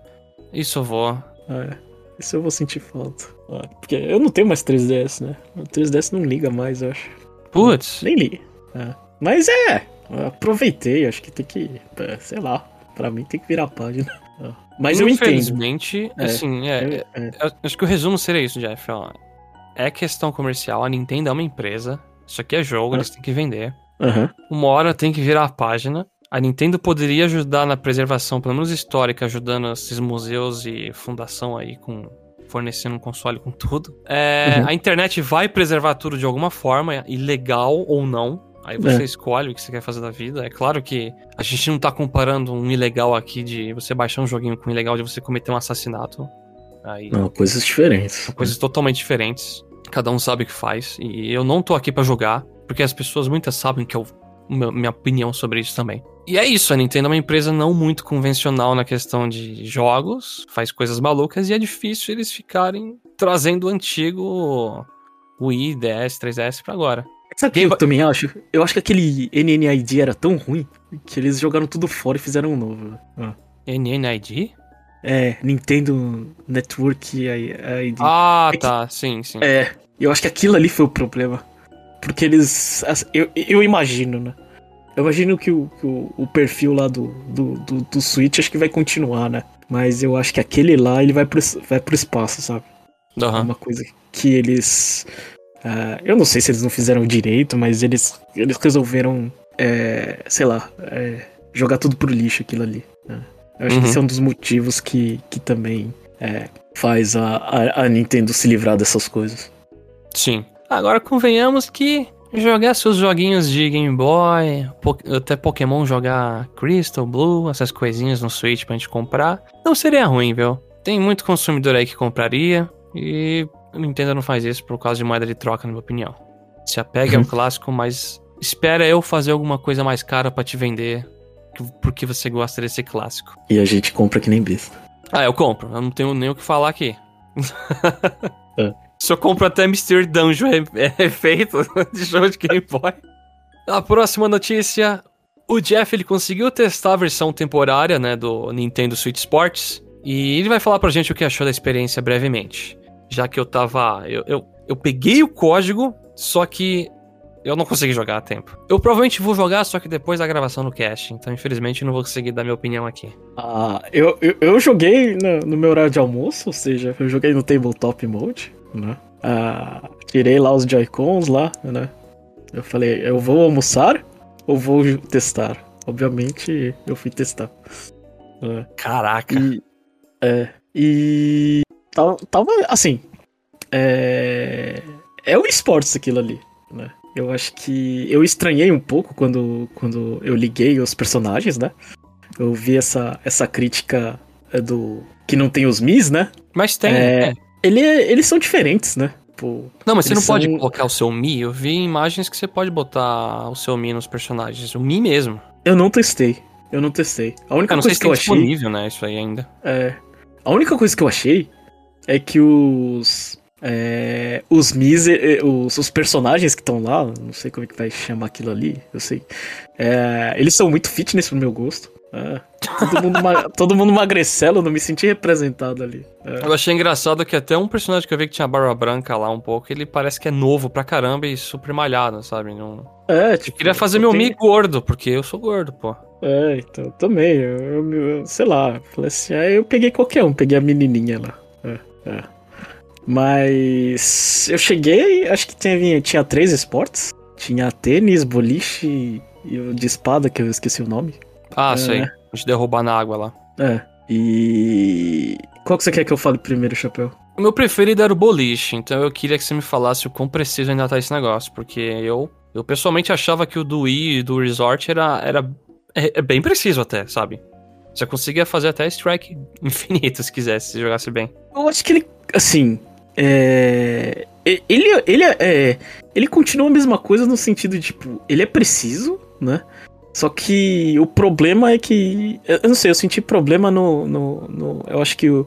[0.53, 1.17] Isso eu vou.
[1.49, 1.77] É.
[2.19, 3.25] Isso eu vou sentir falta.
[3.51, 3.69] É.
[3.81, 5.37] Porque eu não tenho mais 3DS, né?
[5.55, 7.09] O 3DS não liga mais, eu acho.
[7.53, 8.03] Putz.
[8.03, 8.39] Nem liga.
[8.75, 8.95] É.
[9.21, 9.87] Mas é.
[10.27, 11.71] Aproveitei, acho que tem que.
[12.19, 12.67] Sei lá.
[12.97, 14.11] Pra mim tem que virar a página.
[14.79, 15.29] Mas eu entendo.
[15.29, 18.90] Infelizmente, é, assim, é, é, é, acho que o resumo seria isso, Jeff.
[18.90, 19.11] Ó.
[19.74, 22.01] É questão comercial, a Nintendo é uma empresa.
[22.27, 23.74] Isso aqui é jogo, eles têm que vender.
[24.01, 24.29] Uhum.
[24.51, 26.07] Uma hora tem que virar a página.
[26.31, 31.77] A Nintendo poderia ajudar na preservação, pelo menos histórica, ajudando esses museus e fundação aí
[31.77, 32.09] com
[32.48, 33.94] fornecendo um console com tudo.
[34.07, 34.68] É, Uhum.
[34.68, 38.48] A internet vai preservar tudo de alguma forma, ilegal ou não.
[38.69, 39.05] Aí você É.
[39.05, 40.45] escolhe o que você quer fazer da vida.
[40.45, 44.27] É claro que a gente não tá comparando um ilegal aqui de você baixar um
[44.27, 46.29] joguinho com um ilegal de você cometer um assassinato.
[46.85, 48.15] Aí Não, coisas diferentes.
[48.15, 49.65] são coisas totalmente diferentes.
[49.91, 50.99] Cada um sabe o que faz.
[51.01, 54.07] E eu não tô aqui pra julgar, porque as pessoas muitas sabem que eu.
[54.51, 56.03] Minha opinião sobre isso também.
[56.27, 60.47] E é isso, a Nintendo é uma empresa não muito convencional na questão de jogos,
[60.51, 64.87] faz coisas malucas e é difícil eles ficarem trazendo o antigo
[65.41, 67.05] Wii, DS, 3DS pra agora.
[67.37, 68.31] Sabe o que eu também acho?
[68.53, 70.67] Eu acho que aquele NNID era tão ruim
[71.07, 72.99] que eles jogaram tudo fora e fizeram um novo.
[73.17, 73.35] Ah.
[73.67, 74.53] NNID?
[75.05, 77.97] É, Nintendo Network ID.
[78.01, 79.38] Ah, É que- tá, sim, sim.
[79.41, 81.45] É, eu acho que aquilo ali foi o problema.
[82.03, 82.85] Porque eles.
[83.14, 84.35] Eu, eu imagino, né?
[84.97, 88.59] Eu imagino que o, o, o perfil lá do, do, do, do Switch acho que
[88.59, 89.45] vai continuar, né?
[89.71, 92.64] Mas eu acho que aquele lá ele vai pro, vai pro espaço, sabe?
[93.21, 93.43] Aham.
[93.43, 95.07] uma coisa que eles.
[95.64, 100.47] Ah, eu não sei se eles não fizeram direito, mas eles, eles resolveram, é, sei
[100.47, 101.21] lá, é,
[101.53, 102.85] jogar tudo pro lixo aquilo ali.
[103.09, 103.21] né?
[103.59, 103.83] Eu acho Uhum.
[103.83, 108.33] que esse é um dos motivos que, que também é, faz a, a, a Nintendo
[108.33, 109.51] se livrar dessas coisas.
[110.14, 110.44] Sim.
[110.71, 117.49] Agora convenhamos que jogar seus joguinhos de Game Boy, po- até Pokémon jogar Crystal, Blue,
[117.51, 120.59] essas coisinhas no Switch pra gente comprar, não seria ruim, viu?
[120.85, 125.05] Tem muito consumidor aí que compraria e a Nintendo não faz isso por causa de
[125.05, 126.15] moeda de troca, na minha opinião.
[126.67, 131.09] Se apega ao clássico, mas espera eu fazer alguma coisa mais cara pra te vender
[131.57, 133.35] que- porque você gosta desse clássico.
[133.51, 134.77] E a gente compra que nem besta.
[135.13, 135.69] Ah, eu compro.
[135.73, 136.95] Eu não tenho nem o que falar aqui.
[138.59, 138.75] É.
[139.09, 141.59] Eu compro até Mystery Dungeon é, é feito
[141.93, 142.93] de jogo de Game Boy.
[143.69, 145.03] A próxima notícia.
[145.49, 149.83] O Jeff ele conseguiu testar a versão temporária né, do Nintendo Switch Sports.
[150.05, 152.78] E ele vai falar pra gente o que achou da experiência brevemente.
[153.09, 154.05] Já que eu tava.
[154.07, 156.88] Eu, eu, eu peguei o código, só que
[157.44, 158.59] eu não consegui jogar a tempo.
[158.68, 161.14] Eu provavelmente vou jogar, só que depois da gravação no cast.
[161.14, 163.11] Então, infelizmente, eu não vou conseguir dar minha opinião aqui.
[163.37, 167.33] Ah, eu, eu, eu joguei no, no meu horário de almoço, ou seja, eu joguei
[167.33, 168.97] no tabletop mode, né?
[169.23, 171.88] Ah, tirei lá os Joy-Cons lá, né?
[172.53, 174.05] Eu falei, eu vou almoçar
[174.47, 175.57] ou vou testar?
[175.87, 177.51] Obviamente, eu fui testar.
[178.77, 179.35] Caraca.
[179.35, 179.62] E,
[180.21, 183.01] é, e tava, tava assim,
[183.72, 184.83] é,
[185.24, 186.40] é o esportes aquilo ali,
[186.72, 186.90] né?
[187.16, 191.70] Eu acho que eu estranhei um pouco quando, quando eu liguei os personagens, né?
[192.38, 194.20] Eu vi essa, essa crítica
[194.53, 196.31] é, do que não tem os Mis, né?
[196.55, 196.92] Mas tem.
[196.94, 197.33] É, é.
[197.62, 199.12] Ele, eles são diferentes, né?
[199.37, 201.40] Pô, Não, mas você não eles pode são- colocar o seu Mi.
[201.40, 204.74] Eu vi imagens que você pode botar o seu Mi nos personagens.
[204.74, 205.40] O Mi mesmo.
[205.64, 206.38] eu não testei.
[206.70, 207.35] Eu não testei.
[207.48, 208.68] A única Eu não sei coisa se que eu achei.
[208.70, 208.87] né?
[208.87, 209.48] Isso aí ainda.
[209.64, 209.94] É.
[210.44, 211.48] A única coisa que eu achei
[212.09, 213.38] é que os.
[213.61, 217.77] É, os Mis, eh, os, os personagens que estão lá, não sei como é que
[217.77, 219.21] vai chamar aquilo ali, eu sei.
[219.77, 221.90] É, eles são muito fitness pro meu gosto.
[222.12, 222.40] É,
[222.79, 226.07] todo, mundo ma- todo mundo magrecelo, eu não me senti representado ali.
[226.25, 229.16] É, Eu achei engraçado que até um personagem que eu vi que tinha barba branca
[229.16, 232.55] lá um pouco, ele parece que é novo pra caramba e super malhado, sabe?
[232.55, 232.87] Não...
[233.09, 233.59] é, Eu tipo.
[233.59, 235.97] queria fazer eu meu tenho- Mi gordo, porque eu sou gordo, pô.
[236.23, 237.33] É, então, eu também.
[237.38, 241.18] Eu, eu- eu- sei lá, falei assim, aí eu peguei qualquer um, peguei a menininha
[241.21, 241.35] lá.
[242.09, 242.23] É.
[243.07, 247.12] Mas eu cheguei, acho que tinha, tinha três esportes.
[247.37, 251.14] Tinha tênis, boliche e o de espada, que eu esqueci o nome.
[251.57, 251.77] Ah, É.
[251.77, 252.05] sei.
[252.35, 253.33] De derrubar na água lá.
[253.59, 253.81] É.
[254.11, 255.37] E.
[255.64, 257.11] Qual que você quer que eu fale primeiro, Chapéu?
[257.37, 260.29] O meu preferido era o boliche, então eu queria que você me falasse o quão
[260.29, 264.23] preciso ainda tá esse negócio, porque eu, eu pessoalmente achava que o do Wii e
[264.25, 265.49] do Resort era, era
[265.94, 267.40] é, é bem preciso até, sabe?
[267.99, 271.31] Você conseguia fazer até strike infinito se quisesse, se jogasse bem.
[271.55, 272.79] Eu acho que ele, assim,
[273.17, 274.27] é...
[274.45, 275.77] Ele, ele, é...
[276.15, 279.61] ele continua a mesma coisa no sentido de, tipo, ele é preciso, né?
[280.15, 282.41] Só que o problema é que...
[282.47, 284.07] Eu não sei, eu senti problema no...
[284.07, 285.47] no, no- eu acho que o...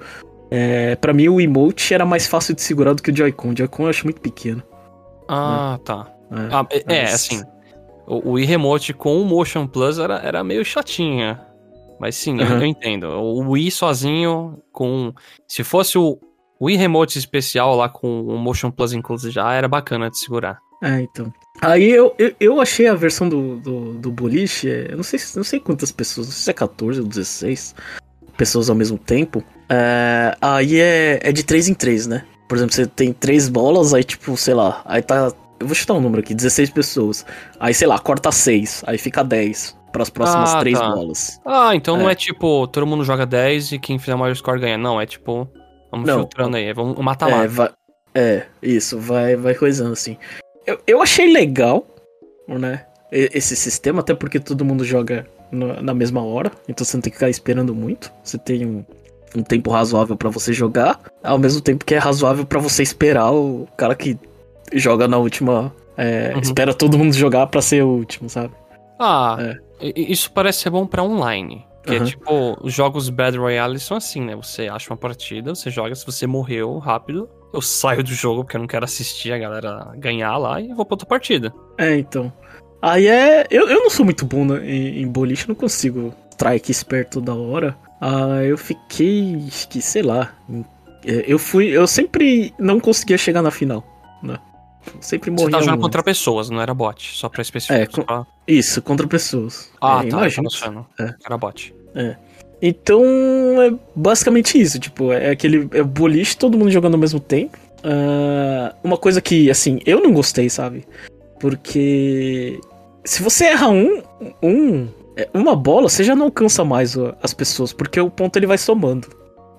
[0.51, 3.51] É, pra mim o emote era mais fácil de segurar do que o Joy-Con.
[3.51, 4.61] O Joy-Con eu acho muito pequeno.
[5.27, 6.07] Ah, tá.
[6.29, 7.41] É, Ah, é, é, assim,
[8.05, 11.39] o, o Wii Remote com o Motion Plus era, era meio chatinha.
[12.01, 12.61] Mas sim, eu- Aham.
[12.61, 13.03] eu, entendo.
[13.09, 15.13] O Wii sozinho, com.
[15.47, 16.17] Se fosse o
[16.59, 20.57] Wii Remote especial lá com o Motion Plus incluso já, era bacana de segurar.
[20.83, 21.31] É, então.
[21.61, 25.37] Aí eu, eu, eu achei a versão do, do, do boliche, eu não sei, se-
[25.37, 27.75] não sei quantas pessoas, não sei se é 14 ou 16
[28.35, 29.43] pessoas ao mesmo tempo.
[29.69, 32.25] É, aí é, é de 3 em 3, né?
[32.49, 35.31] Por exemplo, você tem três bolas, aí tipo, sei lá, aí tá.
[35.59, 37.23] Eu vou chutar um número aqui, 16 pessoas.
[37.59, 40.89] Aí, sei lá, corta 6, aí fica 10 para as próximas Ah, três tá.
[40.89, 41.39] bolas.
[41.45, 42.13] Ah, então não É.
[42.13, 44.77] é tipo, todo mundo joga 10 e quem fizer maior score ganha.
[44.77, 45.47] Não, é tipo,
[45.91, 46.19] Vamos Não.
[46.19, 47.47] filtrando aí, vamos É, mata-mata.
[47.49, 47.69] vai,
[48.15, 50.15] é, isso, vai, vai coisando assim.
[50.65, 51.85] Eu, eu achei legal,
[52.47, 52.85] né?
[53.11, 57.11] Esse sistema, até porque todo mundo joga na, na mesma hora, então você não tem
[57.11, 58.09] que ficar esperando muito.
[58.23, 58.85] Você tem um,
[59.35, 63.29] um tempo razoável pra você jogar, ao mesmo tempo que é razoável pra você esperar
[63.33, 64.17] o cara que
[64.73, 65.73] joga na última.
[65.97, 66.39] é, Uhum.
[66.39, 68.53] Espera todo mundo jogar pra ser o último, sabe?
[68.97, 69.57] Ah, É.
[69.95, 71.65] isso parece ser bom pra online.
[71.83, 72.05] Que é Aham.
[72.05, 74.35] tipo, os jogos Battle Royale são assim, né?
[74.35, 78.55] Você acha uma partida, você joga, se você morreu rápido, eu saio do jogo porque
[78.55, 81.51] eu não quero assistir a galera ganhar lá e vou pra outra partida.
[81.79, 82.31] É, então.
[82.81, 83.47] Aí é.
[83.49, 87.33] Eu, eu não sou muito bom na- em, em boliche, não consigo strike esperto toda
[87.33, 87.75] hora.
[87.99, 89.43] Ah, eu fiquei.
[89.69, 90.33] que, sei lá.
[91.05, 91.65] é, Eu fui.
[91.67, 93.83] Eu sempre não conseguia chegar na final,
[94.21, 94.37] né?
[94.99, 95.51] Sempre Você morria.
[95.57, 97.81] tá jogando um- contra pessoas, não era bot, só pra especificar.
[97.81, 99.69] É, com- pra- Isso, contra pessoas.
[99.81, 100.85] Ah, É, tá, achando.
[100.99, 101.13] É.
[101.25, 101.73] Era bot.
[102.61, 103.03] Então,
[103.61, 104.79] é basicamente isso.
[104.79, 107.57] Tipo, é aquele é boliche, todo mundo jogando ao mesmo tempo.
[107.83, 110.85] Ah, uma coisa que, assim, eu não gostei, sabe?
[111.39, 112.59] Porque
[113.03, 114.01] se você erra um,
[114.43, 118.45] um é, uma bola, você já não alcança mais as pessoas, porque o ponto ele
[118.47, 119.07] vai somando,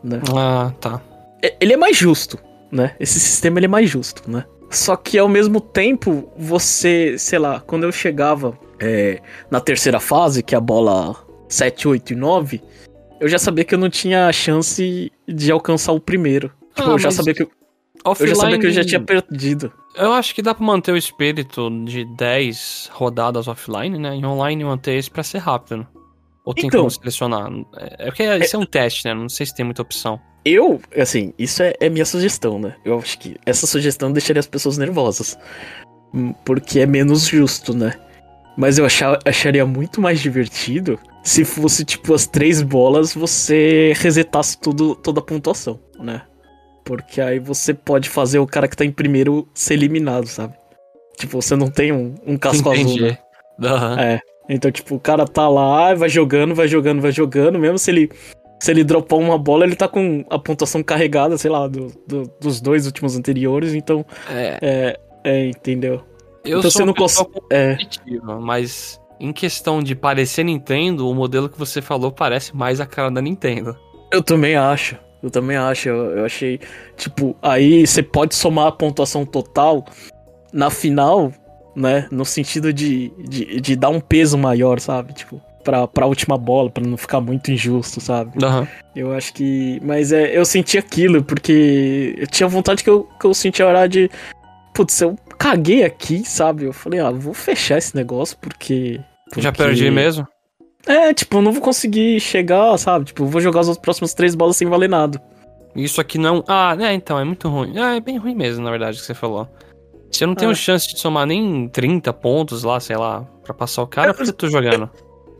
[0.03, 0.21] né?
[0.35, 1.01] Ah, tá.
[1.43, 2.39] É- Ele é mais justo,
[2.71, 2.95] né?
[3.01, 4.45] Esse sistema ele é mais justo, né?
[4.73, 10.43] Só que ao mesmo tempo, você, sei lá, quando eu chegava é, na terceira fase,
[10.43, 11.15] que é a bola
[11.49, 12.63] 7, 8 e 9,
[13.21, 16.51] eu já sabia que eu não tinha chance de alcançar o primeiro.
[16.75, 17.51] Tipo, Ah, eu já sabia que eu,
[18.05, 19.73] eu Offline, já sabia que eu já tinha perdido.
[19.95, 24.15] Eu acho que dá pra manter o espírito de 10 rodadas offline, né?
[24.15, 25.77] Em online manter esse pra ser rápido.
[25.81, 25.87] né?
[26.47, 26.81] Ou tem Então.
[26.81, 27.53] como selecionar?
[27.77, 29.13] É é porque isso é um teste, né?
[29.15, 30.19] Não sei se tem muita opção.
[30.45, 32.75] Eu, assim, isso é, é minha sugestão, né?
[32.85, 35.39] Eu acho que essa sugestão deixaria as pessoas nervosas.
[36.13, 37.95] Hum, Porque é menos justo, né?
[38.57, 44.59] Mas eu achar, acharia muito mais divertido se fosse, tipo, as três bolas, você resetasse
[44.59, 46.23] tudo, toda a pontuação, né?
[46.85, 50.55] Porque aí você pode fazer o cara que tá em primeiro ser eliminado, sabe?
[51.17, 53.19] Tipo, você não tem um, um casco azul, né?
[53.63, 54.01] Aham.
[54.01, 54.21] É.
[54.49, 58.11] Então, tipo, o cara tá lá, vai jogando, vai jogando, vai jogando, mesmo se ele.
[58.63, 62.31] Se ele dropar uma bola, ele tá com a pontuação carregada, sei lá, do, do-
[62.41, 64.05] dos dois últimos anteriores, então.
[64.31, 65.01] É, É.
[65.25, 66.01] É, entendeu?
[66.45, 67.31] eu então sou você não consegue.
[67.51, 67.77] É.
[68.41, 73.11] mas em questão de parecer Nintendo, o modelo que você falou parece mais a cara
[73.11, 73.77] da Nintendo.
[74.13, 74.97] Eu também acho.
[75.23, 75.89] Eu também acho.
[75.89, 76.61] Eu, eu achei.
[76.97, 79.85] Tipo, aí você pode somar a pontuação total
[80.53, 81.33] na final,
[81.75, 82.07] né?
[82.13, 85.13] No sentido de, de, de dar um peso maior, sabe?
[85.15, 88.33] Tipo, pra, pra última bola, pra não ficar muito injusto, sabe?
[88.45, 88.67] Aham.
[88.95, 89.81] Eu acho que.
[89.83, 93.69] Mas é, eu senti aquilo, porque eu tinha vontade que eu, que eu sentia a
[93.69, 94.11] hora de.
[94.75, 96.65] Putz, eu caguei aqui, sabe?
[96.65, 99.01] Eu falei, ah, vou fechar esse negócio porque.
[99.37, 100.27] Já porque- perdi mesmo?
[100.87, 103.05] É, tipo, eu não vou conseguir chegar, sabe?
[103.05, 105.23] Tipo, eu vou jogar as próximas três bolas sem valer nada.
[105.77, 106.43] Isso aqui não.
[106.49, 107.79] Ah, né, então, é muito ruim.
[107.79, 109.49] Ah, é bem ruim mesmo, na verdade, o que você falou.
[110.11, 110.55] Se eu não tenho É.
[110.55, 114.29] chance de somar nem 30 pontos lá, sei lá, pra passar o cara, por que
[114.31, 114.91] eu tô jogando?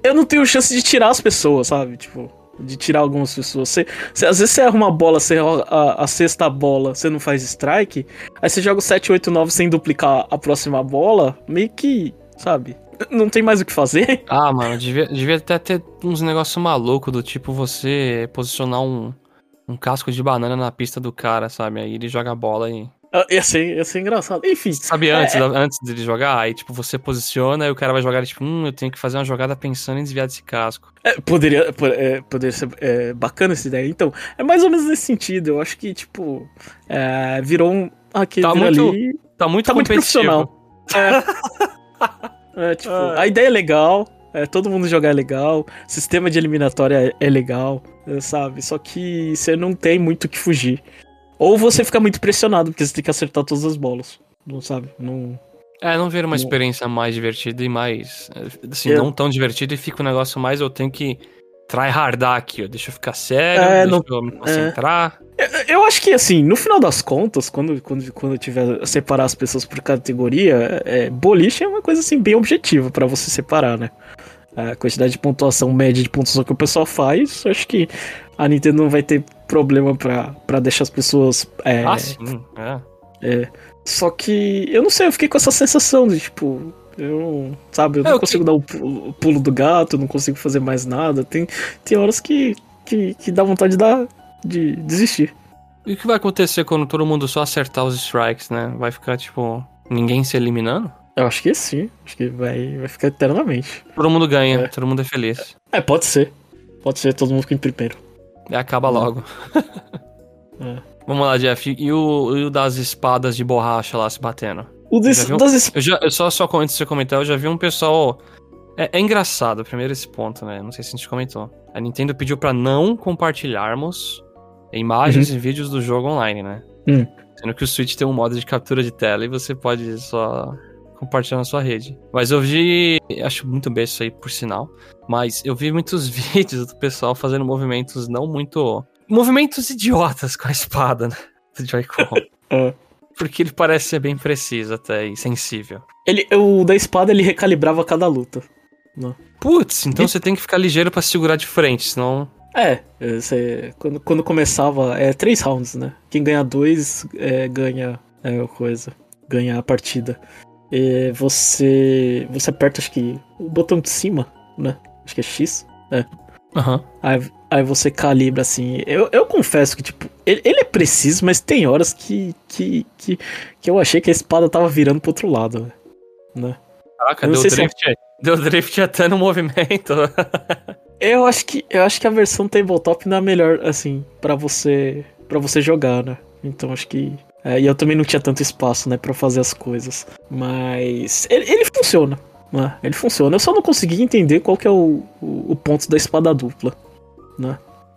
[0.03, 1.97] Eu não tenho chance de tirar as pessoas, sabe?
[1.97, 3.69] Tipo, de tirar algumas pessoas.
[3.69, 7.21] Você, você- às vezes você arruma uma bola, você a, a sexta bola, você não
[7.21, 8.07] faz strike,
[8.41, 12.77] aí você joga o 7, 8, 9 sem duplicar a próxima bola, meio que, sabe?
[13.11, 14.23] Não tem mais o que fazer.
[14.29, 19.13] Ah, mano, devia, devia até ter uns negócios malucos do tipo você posicionar um,
[19.69, 21.81] um casco de banana na pista do cara, sabe?
[21.81, 22.89] Aí ele joga a bola e.
[23.13, 24.41] Ah, Ia ser, ia ser engraçado.
[24.47, 24.73] Enfim.
[24.73, 25.39] Sabe, É, antes, é.
[25.41, 28.73] antes dele jogar, aí tipo, você posiciona e o cara vai jogar, tipo, hum, eu
[28.73, 30.93] tenho que fazer uma jogada pensando em desviar desse casco.
[31.05, 33.87] É, poderia, po- é, poderia ser é, bacana essa ideia.
[33.87, 35.49] Então, é mais ou menos nesse sentido.
[35.49, 36.49] Eu acho que, tipo,
[36.89, 37.91] é, virou um.
[38.15, 39.19] Aquele Tá muito ali.
[39.37, 40.47] Tá muito Tá muito competitivo.
[40.87, 41.23] profissional.
[42.57, 47.09] É, tipo, a ideia é legal, é, todo mundo jogar é legal, sistema de eliminatória
[47.21, 47.83] é, é legal,
[48.21, 48.63] sabe?
[48.63, 50.83] Só que você não tem muito o que fugir.
[51.43, 54.19] Ou você fica muito pressionado, porque você tem que acertar todas as bolas.
[54.47, 54.89] Não sabe?
[54.99, 55.39] Não.
[55.81, 56.43] É, não vira uma Não.
[56.43, 58.31] experiência mais divertida e mais.
[58.71, 60.61] Assim, Eu- não tão divertida e fica um negócio mais.
[60.61, 61.19] Eu tenho que
[61.69, 62.69] tryhardar aqui, ó.
[62.69, 65.19] Deixa eu ficar sério, É, deixa não- eu me concentrar.
[65.19, 65.23] Eu-
[65.69, 69.25] Eu acho que, assim, no final das contas, quando, quando, quando eu tiver a separar
[69.25, 73.77] as pessoas por categoria, é, boliche é uma coisa, assim, bem objetiva pra você separar,
[73.77, 73.91] né?
[74.57, 77.89] A quantidade de pontuação média de pontuação que o pessoal faz, acho que
[78.37, 82.17] a Nintendo não vai ter problema pra, pra deixar as pessoas é, Ah, sim.
[83.23, 83.49] É.
[83.85, 87.99] Só que eu não sei, eu fiquei com essa sensação de tipo, eu não, sabe,
[87.99, 90.85] eu É, não o que- consigo dar o pulo, do gato, não consigo fazer mais
[90.87, 91.25] nada.
[91.25, 91.47] Tem,
[91.85, 94.07] tem horas que, que, que dá vontade de, dar,
[94.45, 95.35] de desistir.
[95.87, 98.73] E o que vai acontecer quando todo mundo só acertar os strikes, né?
[98.79, 100.93] Vai ficar, tipo, ninguém se eliminando?
[101.17, 103.85] Eu acho que sim, acho que vai, vai ficar eternamente.
[103.95, 104.69] Todo mundo ganha, É.
[104.69, 105.57] todo mundo é feliz.
[105.71, 106.33] É, pode ser.
[106.83, 107.97] Pode ser, todo mundo fica em primeiro.
[108.51, 109.23] E acaba logo.
[110.61, 110.77] É.
[111.09, 111.75] Vamos lá, Jeff.
[111.77, 114.65] E o, e o das espadas de borracha lá se batendo?
[114.91, 115.37] O des, viu?
[115.37, 118.19] das es- Eu eu só, só antes de você comentar, eu já vi um pessoal.
[118.79, 120.63] É, é engraçado, primeiro esse ponto, né?
[120.63, 121.51] Não sei se a gente comentou.
[121.75, 124.23] A Nintendo pediu pra não compartilharmos
[124.73, 126.63] imagens e vídeos do jogo online, né?
[126.89, 127.05] Hum.
[127.37, 130.55] Sendo que o Switch tem um modo de captura de tela e você pode só
[131.03, 131.99] compartilhar na sua rede.
[132.13, 132.99] Mas eu vi.
[133.25, 134.71] Acho muito bem isso aí, por sinal.
[135.09, 138.85] Mas eu vi muitos vídeos do pessoal fazendo movimentos não muito.
[139.09, 141.17] Movimentos idiotas com a espada, né?
[141.59, 142.09] Do Joy-Con.
[142.55, 142.75] É.
[143.17, 145.81] Porque ele parece ser bem preciso até e sensível.
[146.07, 148.43] Ele, o da espada ele recalibrava cada luta.
[149.41, 152.31] Putz, então você tem que ficar ligeiro pra segurar de frente, senão.
[152.55, 155.95] É, você, quando, quando começava, é três rounds, né?
[156.11, 158.93] Quem ganha dois é, ganha é, coisa,
[159.27, 160.21] ganha a partida.
[160.73, 164.75] E você, você aperta, acho que o botão de cima, né?
[165.05, 165.67] Acho que é X.
[166.57, 166.83] Aham.
[167.03, 168.83] Aí, aí você calibra assim.
[168.87, 173.19] Eu, eu confesso que, tipo, ele, ele é preciso, mas tem horas que, que, que,
[173.61, 175.71] que eu achei que a espada tava virando pro outro lado,
[176.35, 176.57] né?
[176.99, 177.95] Caraca, Eu não deu se é- drift.
[178.23, 179.93] Deu drift até no movimento.
[181.01, 185.05] Eu acho que eu acho que a versão tabletop não é melhor assim pra você
[185.29, 186.17] para você jogar, né?
[186.45, 187.13] Então acho que
[187.45, 190.07] é, e eu também não tinha tanto espaço, né, Pra fazer as coisas.
[190.31, 192.19] Mas ele, ele funciona,
[192.53, 192.77] né?
[192.83, 193.35] Ele funciona.
[193.35, 196.75] Eu só não consegui entender qual que é o, o, o ponto da espada dupla.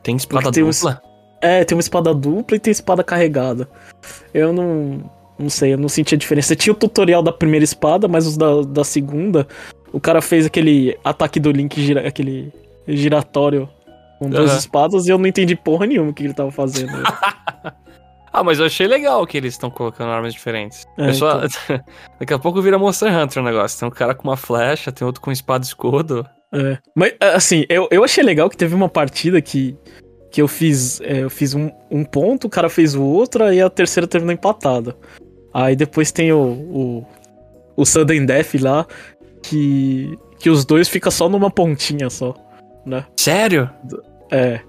[0.05, 1.01] Tem espada tem dupla?
[1.41, 3.67] É, tem uma espada dupla e tem espada carregada.
[4.33, 5.11] Eu não.
[5.37, 6.55] Não sei, eu não senti a diferença.
[6.55, 9.45] Tinha o tutorial da primeira espada, mas os da, da segunda,
[9.91, 12.53] o cara fez aquele ataque do Link, gira, aquele
[12.87, 13.67] giratório
[14.17, 14.59] com duas Aham.
[14.59, 16.93] espadas e eu não entendi porra nenhuma o que ele tava fazendo.
[18.37, 20.85] Ah, mas eu achei legal que eles estão colocando armas diferentes.
[20.97, 21.41] É, só-
[22.19, 23.79] Daqui a pouco vira Monster Hunter o negócio.
[23.79, 26.25] Tem um cara com uma flecha, tem outro com espada e escudo.
[26.53, 26.77] É.
[26.93, 29.75] Mas, assim, eu, eu achei legal que teve uma partida que,
[30.31, 33.61] que eu fiz é, eu fiz um, um ponto, o cara fez o outro, aí
[33.61, 34.95] a terceira terminou empatada.
[35.53, 37.05] Aí depois tem o, o,
[37.77, 38.85] o Sudden Death lá,
[39.41, 42.33] que, que os dois ficam só numa pontinha só,
[42.85, 43.05] né?
[43.17, 43.69] Sério?
[44.31, 44.59] É,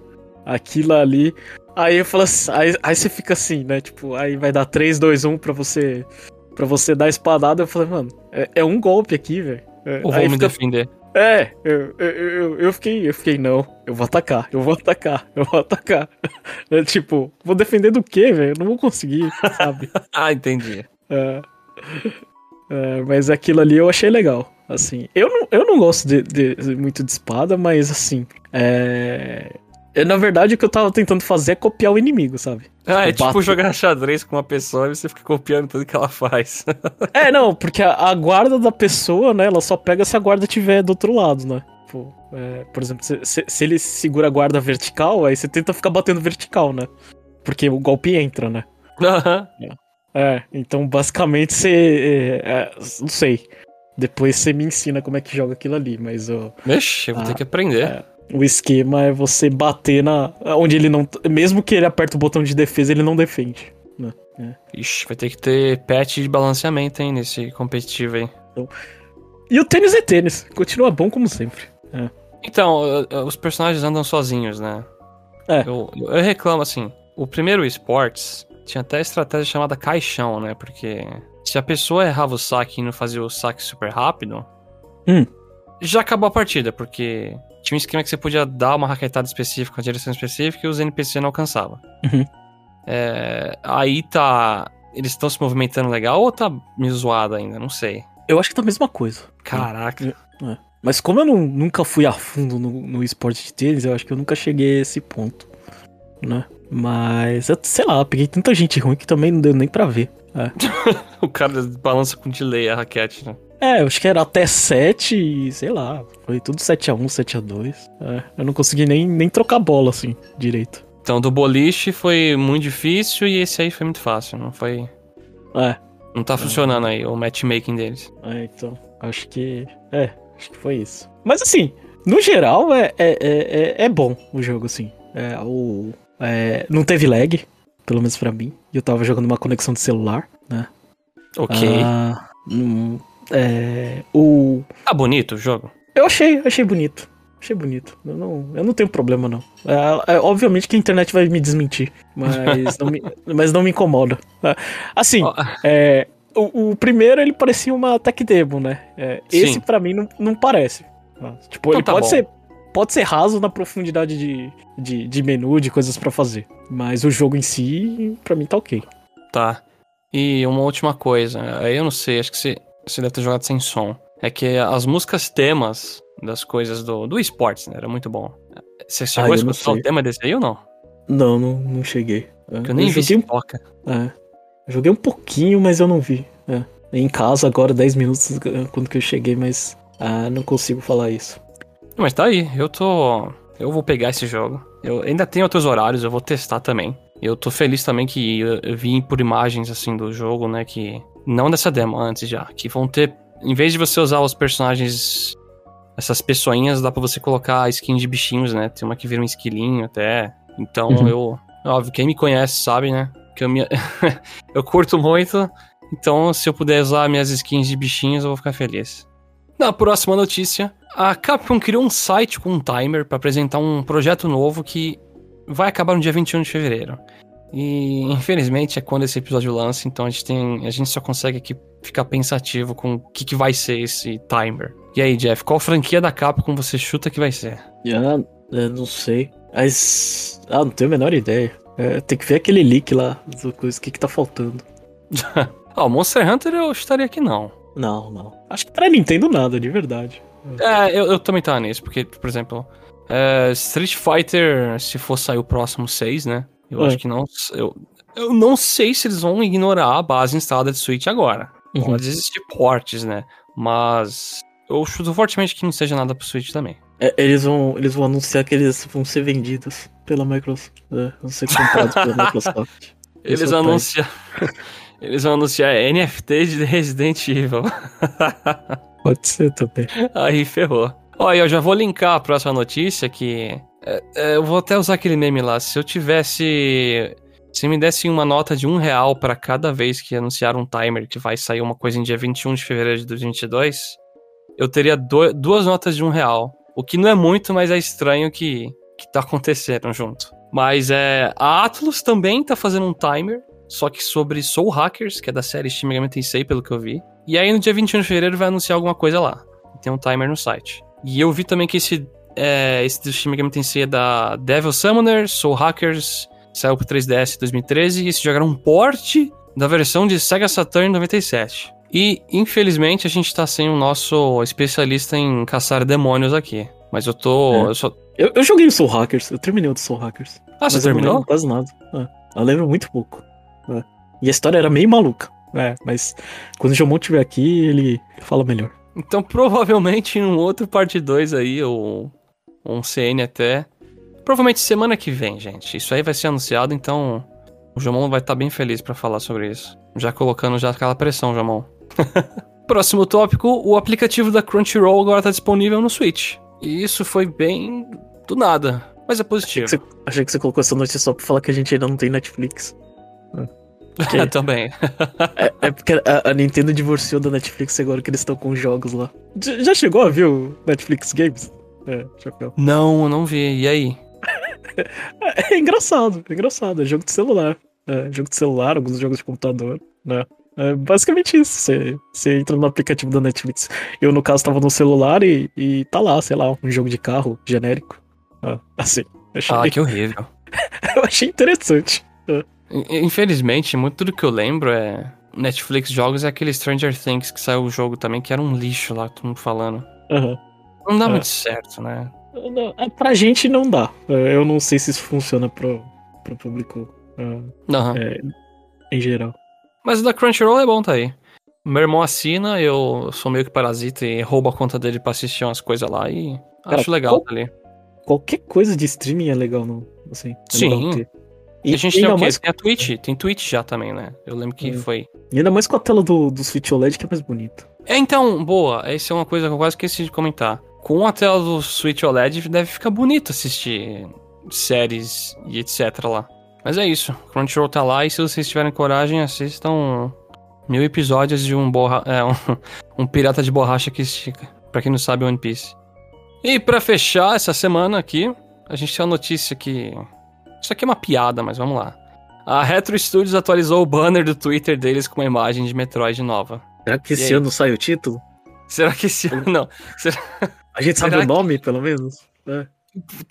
[0.45, 1.35] aquilo ali.
[1.77, 3.81] Aí eu falo assim, aí, aí você fica assim, né?
[3.81, 6.05] Tipo, aí vai dar 3, 2, 1 pra você.
[6.55, 7.63] Pra você dar a espadada.
[7.63, 9.61] Eu falei, mano, é, é um golpe aqui, velho.
[9.85, 10.89] É, aí vou me fica- defender?
[11.15, 15.27] é, eu, eu, eu, eu fiquei, eu fiquei, não, eu vou atacar, eu vou atacar,
[15.37, 16.09] eu vou atacar.
[16.71, 18.51] É, tipo, vou defender do quê, velho?
[18.51, 19.89] Eu não vou conseguir, sabe?
[20.13, 20.85] Ah, entendi.
[21.11, 21.41] É,
[22.71, 24.53] É, mas aquilo ali eu achei legal.
[24.69, 29.53] Assim, eu não, eu não gosto de, de- muito de espada, mas assim, é,
[30.05, 32.67] Na verdade, o que eu tava tentando fazer é copiar o inimigo, sabe?
[32.87, 35.97] Ah, é Eu tipo jogar xadrez com uma pessoa e você fica copiando tudo que
[35.97, 36.65] ela faz.
[37.15, 40.47] É, não, porque a, a guarda da pessoa, né, ela só pega se a guarda
[40.47, 41.63] tiver do outro lado, né?
[41.91, 45.73] Pô, é, por exemplo, se, se- se ele segura a guarda vertical, aí você tenta
[45.73, 46.87] ficar batendo vertical, né?
[47.45, 48.65] Porque o golpe entra, né?
[49.01, 49.47] Aham.
[50.15, 52.41] É, então basicamente você.
[52.45, 53.47] é, é, não sei.
[53.99, 57.25] Depois você me ensina como é que joga aquilo ali, mas ó, Vixe, eu vou
[57.25, 57.83] Ah, ter que aprender.
[57.85, 58.05] é.
[58.33, 60.33] O esquema é você bater na.
[60.45, 61.09] Onde ele não.
[61.29, 63.73] Mesmo que ele aperte o botão de defesa, ele não defende.
[63.99, 64.13] Né?
[64.39, 64.55] É.
[64.75, 68.29] Ixi, vai ter que ter patch de balanceamento, hein, nesse competitivo aí.
[69.51, 71.63] E o tênis é tênis, continua bom como sempre.
[72.43, 74.85] Então, uh, uh, os personagens andam sozinhos, né?
[75.49, 75.61] É.
[75.61, 80.55] Eu, eu reclamo assim, o primeiro esportes tinha até estratégia chamada caixão, né?
[80.55, 81.07] Porque
[81.45, 84.45] se a pessoa errava o saque e não fazia o saque super rápido,
[85.09, 85.25] Hum.
[85.81, 87.37] já acabou a partida, porque
[87.67, 90.79] tinha um esquema que você podia dar uma raquetada específica, uma direção específica e os
[90.79, 91.81] NPC não alcançavam.
[92.05, 92.25] Uhum.
[92.87, 94.71] É, aí tá.
[94.95, 97.59] Eles estão se movimentando legal ou tá meio zoado ainda?
[97.59, 98.05] Não sei.
[98.29, 99.23] Eu acho que tá a mesma coisa.
[99.45, 100.15] Caraca.
[100.83, 104.07] Mas como eu não- nunca fui a fundo no, no esporte de tênis, eu acho
[104.07, 105.49] que eu nunca cheguei a esse ponto,
[106.25, 106.45] né?
[106.71, 110.09] Mas, eu- sei lá, peguei tanta gente ruim que também não deu nem pra ver.
[111.21, 113.35] O cara balança com delay a raquete, né?
[113.61, 115.17] É, eu acho que era até 7
[115.49, 117.75] e, sei lá, foi tudo 7x1, 7x2.
[118.01, 120.85] É, eu não consegui nem, nem trocar bola, assim, direito.
[121.01, 124.39] Então, do boliche foi muito difícil e esse aí foi muito fácil.
[124.39, 124.89] Não foi.
[125.55, 125.77] É,
[126.15, 128.13] Não tá funcionando aí o matchmaking deles.
[128.25, 131.09] é, então, acho que, é, acho que foi isso.
[131.25, 131.73] Mas, assim,
[132.05, 134.91] no geral, é, é, é, é- é bom o jogo, assim.
[135.15, 137.41] É, o, é, não teve lag,
[137.87, 138.53] pelo menos pra mim.
[138.73, 140.67] E eu tava jogando uma conexão de celular, né?
[141.39, 141.57] Ok.
[141.85, 142.99] Ah, hum,
[143.31, 144.63] é, o.
[144.85, 145.71] Tá bonito o jogo?
[145.95, 147.09] Eu achei, achei bonito.
[147.41, 147.99] Achei bonito.
[148.05, 149.43] Eu não, eu não tenho problema, não.
[149.65, 153.71] É, é, obviamente que a internet vai me desmentir, mas não me, mas não me
[153.71, 154.19] incomoda.
[154.43, 154.57] É,
[154.95, 158.81] Assim, Ó, é, o, o primeiro ele parecia uma tech demo, né?
[158.97, 160.85] É, esse pra mim não, não parece.
[161.21, 162.11] Ah, Tipo, Então ele tá pode bom.
[162.11, 162.27] ser
[162.73, 166.47] pode ser raso na profundidade de, de, de menu, de coisas pra fazer.
[166.71, 168.83] Mas o jogo em si, pra mim, tá ok.
[169.33, 169.63] Tá.
[170.13, 172.57] E uma última coisa, aí eu não sei, acho que você,
[172.87, 173.97] você deve ter jogado sem som.
[174.23, 177.75] É que as músicas temas das coisas do, do esportes, né?
[177.77, 178.33] Era muito bom.
[178.89, 180.57] Você chegou Ah, a eu escutar o tema desse aí ou não?
[181.09, 182.29] Não, não, não cheguei.
[182.51, 183.61] É, eu nem vi joguei, se toca.
[183.87, 184.05] é,
[184.67, 186.27] eu joguei um pouquinho, mas eu não vi.
[186.49, 186.65] É.
[186.93, 191.11] Em casa agora, 10 minutos é, quando que eu cheguei, mas ah, não consigo falar
[191.11, 191.41] isso.
[191.97, 193.31] Mas tá aí, eu tô.
[193.59, 194.65] Eu vou pegar esse jogo.
[194.83, 196.97] Eu ainda tenho outros horários, eu vou testar também.
[197.21, 200.65] Eu tô feliz também que eu, vi por imagens assim do jogo, né?
[200.65, 201.03] Que.
[201.27, 202.45] Não dessa demo, antes já.
[202.57, 203.15] Que vão ter.
[203.43, 205.35] Em vez de você usar os personagens.
[205.97, 208.69] Essas pessoinhas, dá pra você colocar skin de bichinhos, né?
[208.69, 210.33] Tem uma que vira um esquilinho até.
[210.59, 211.09] Então Uhum.
[211.09, 211.39] eu.
[211.65, 213.11] Óbvio, quem me conhece sabe, né?
[213.35, 213.67] Que eu, me...
[214.55, 215.51] eu curto muito.
[215.93, 219.07] Então, se eu puder usar minhas skins de bichinhos, eu vou ficar feliz.
[219.59, 224.29] Na próxima notícia, a Capcom criou um site com um timer para apresentar um projeto
[224.29, 224.99] novo que
[225.47, 226.99] vai acabar no dia 21 de fevereiro.
[227.53, 231.39] E infelizmente é quando esse episódio lança, então a gente tem, a gente só consegue
[231.39, 234.75] aqui ficar pensativo com o que, que vai ser esse timer.
[234.97, 237.59] E aí, Jeff, qual franquia da Capcom você chuta que vai ser?
[237.87, 238.19] Ah,
[238.51, 239.31] eu não sei.
[239.55, 240.41] Mas.
[240.49, 241.53] Ah, não tenho a menor ideia.
[241.79, 244.63] É, tem que ver aquele leak lá, do que, que tá faltando.
[245.79, 247.53] Ah, o Monster Hunter eu chutaria que não.
[247.77, 248.33] Não, não.
[248.49, 250.23] Acho que pra Nintendo nada, de verdade.
[250.59, 252.67] É, eu, eu também tava nisso, porque, por exemplo,
[253.09, 256.47] é, Street Fighter, se for sair o próximo 6, né?
[256.71, 256.89] Eu É.
[256.89, 257.25] acho que não.
[257.53, 257.75] Eu,
[258.15, 261.51] eu não sei se eles vão ignorar a base instalada de Switch agora.
[261.75, 261.83] Uhum.
[261.85, 263.25] Pode existir portes, né?
[263.57, 266.77] Mas eu chuto fortemente que não seja nada pro Switch também.
[266.99, 270.73] É, eles, vão, eles vão anunciar que eles vão ser vendidos pela Microsoft.
[270.91, 272.89] É, vão ser comprados pela Microsoft.
[273.23, 273.71] Eles é vão o pai.
[273.71, 274.11] anunciar.
[274.99, 277.65] Eles vão anunciar NFT de Resident Evil.
[279.05, 279.87] Pode ser também.
[280.15, 280.91] Aí ferrou.
[281.19, 283.59] Olha, eu já vou linkar a próxima notícia que.
[283.85, 285.59] é, é, eu vou até usar aquele meme lá.
[285.61, 287.15] Se eu tivesse.
[287.53, 291.09] Se me dessem uma nota de um real pra cada vez que anunciar um timer
[291.09, 293.79] que vai sair uma coisa em dia 21 de fevereiro de 2022,
[294.59, 296.53] eu teria do- duas notas de um real.
[296.77, 298.67] O que não é muito, mas é estranho que,
[298.99, 300.31] que tá acontecendo junto.
[300.53, 301.33] Mas é.
[301.39, 305.43] A Atlus também tá fazendo um timer, só que sobre Soul Hackers, que é da
[305.43, 307.01] série Shin Megami Tensei, pelo que eu vi.
[307.27, 309.43] E aí no dia 21 de fevereiro vai anunciar alguma coisa lá.
[309.81, 310.83] Tem um timer no site.
[311.07, 312.05] E eu vi também que esse,
[312.35, 317.37] é, esse do Shin Megami Tensei é da Devil Summoner, Soul Hackers, saiu pro 3DS
[317.37, 321.73] em 2013, e jogo era um porte da versão de Sega Saturn 97.
[321.95, 326.69] E, infelizmente, a gente tá sem o nosso especialista em caçar demônios aqui.
[326.93, 327.55] Mas eu tô...
[327.55, 327.63] É.
[327.69, 327.93] Eu só...
[328.19, 330.43] Eu, eu joguei o Soul Hackers, eu terminei o do Soul Hackers.
[330.61, 331.25] Ah, você mas não terminou?
[331.25, 331.67] quase nada.
[331.95, 332.09] É,
[332.41, 333.23] eu lembro muito pouco.
[333.71, 333.85] É.
[334.23, 335.29] E a história era meio maluca.
[335.55, 336.15] É, mas
[336.59, 338.71] quando o Jomon estiver aqui, ele fala melhor.
[338.97, 342.11] Então, provavelmente em um outro parte 2 aí, ou
[342.65, 343.67] um CN até.
[344.25, 345.77] Provavelmente semana que vem, gente.
[345.77, 347.25] Isso aí vai ser anunciado, então
[347.77, 349.79] o Jomon vai estar bem feliz pra falar sobre isso.
[349.97, 351.63] Já colocando já aquela pressão, Jomon.
[352.67, 356.37] Próximo tópico, o aplicativo da Crunchyroll agora tá disponível no Switch.
[356.61, 357.89] E isso foi bem
[358.27, 359.69] do nada, mas é positivo.
[359.69, 361.97] Você- achei que você colocou essa notícia só pra falar que a gente ainda não
[361.97, 362.75] tem Netflix.
[363.97, 364.71] Porque- Também.
[365.37, 368.93] é, é porque a, a Nintendo divorciou da Netflix agora que eles estão com jogos
[368.93, 369.11] lá.
[369.43, 371.53] Já, já chegou a ver o Netflix Games?
[371.87, 372.53] É, chapéu.
[372.57, 373.61] Não, eu não vi.
[373.63, 373.97] E aí?
[375.23, 376.83] É, é engraçado, é engraçado.
[376.83, 377.57] É jogo de celular.
[377.87, 380.25] É, jogo de celular, alguns jogos de computador, né?
[380.57, 381.53] É basicamente isso.
[381.59, 383.71] Você, você entra no aplicativo da Netflix.
[384.03, 386.99] Eu, no caso, tava no celular e, e tá lá, sei lá, um jogo de
[386.99, 387.99] carro genérico.
[388.43, 389.01] Ah, assim.
[389.33, 390.27] Eu achei, Ah, que horrível.
[390.97, 392.05] eu achei interessante.
[392.71, 395.13] In- Infelizmente, muito do que eu lembro é.
[395.37, 398.95] Netflix jogos é aquele Stranger Things que saiu o jogo também, que era um lixo
[398.95, 399.85] lá, todo mundo falando.
[400.11, 400.39] Aham.
[400.89, 401.09] Não dá É.
[401.09, 402.11] muito certo, né?
[402.33, 403.91] Não, é, Pra gente não dá.
[404.09, 405.83] Eu não sei se isso funciona pro,
[406.25, 406.89] pro público
[407.19, 407.43] ah,
[407.77, 407.95] Aham.
[407.99, 408.21] é,
[408.93, 409.35] em geral.
[409.85, 411.13] Mas o da Crunchyroll é bom, tá aí.
[411.65, 415.45] Meu irmão assina, eu sou meio que parasita e roubo a conta dele pra assistir
[415.45, 417.51] umas coisas lá e Cara, acho legal qual- tá ali.
[418.07, 419.87] Qualquer coisa de streaming é legal, não?
[420.11, 420.91] Assim, é Sim.
[420.93, 421.07] legal.
[421.67, 422.21] E a gente tem o quê?
[422.21, 424.13] mais Tem a Twitch, tem Twitch já também, né?
[424.25, 424.79] Eu lembro que Hum.
[424.79, 425.07] foi.
[425.33, 427.69] E ainda mais com a tela do, do Switch OLED que é mais bonita.
[427.85, 430.61] É, então, boa, essa é uma coisa que eu quase esqueci de comentar.
[430.83, 434.07] Com a tela do Switch OLED deve ficar bonito assistir
[434.51, 436.29] séries e etc lá.
[436.65, 440.13] Mas é isso, Crunchyroll tá lá e se vocês tiverem coragem, assistam
[440.69, 442.03] mil episódios de um, borra...
[442.07, 442.33] é, um,
[443.03, 444.49] um pirata de borracha que estica.
[444.73, 445.75] Pra quem não sabe, One Piece.
[446.43, 448.33] E pra fechar essa semana aqui,
[448.69, 449.93] a gente tem uma notícia que...
[450.61, 451.95] Isso aqui é uma piada, mas vamos lá.
[452.47, 456.63] A Retro Studios atualizou o banner do Twitter deles com uma imagem de Metroid nova.
[456.85, 457.33] Será que E esse aí?
[457.35, 458.21] ano sai o título?
[458.69, 459.45] Será que esse ano...
[459.47, 459.69] Não.
[459.97, 460.17] Será...
[460.75, 462.19] A gente sabe Será o nome, pelo menos?
[462.47, 462.67] É.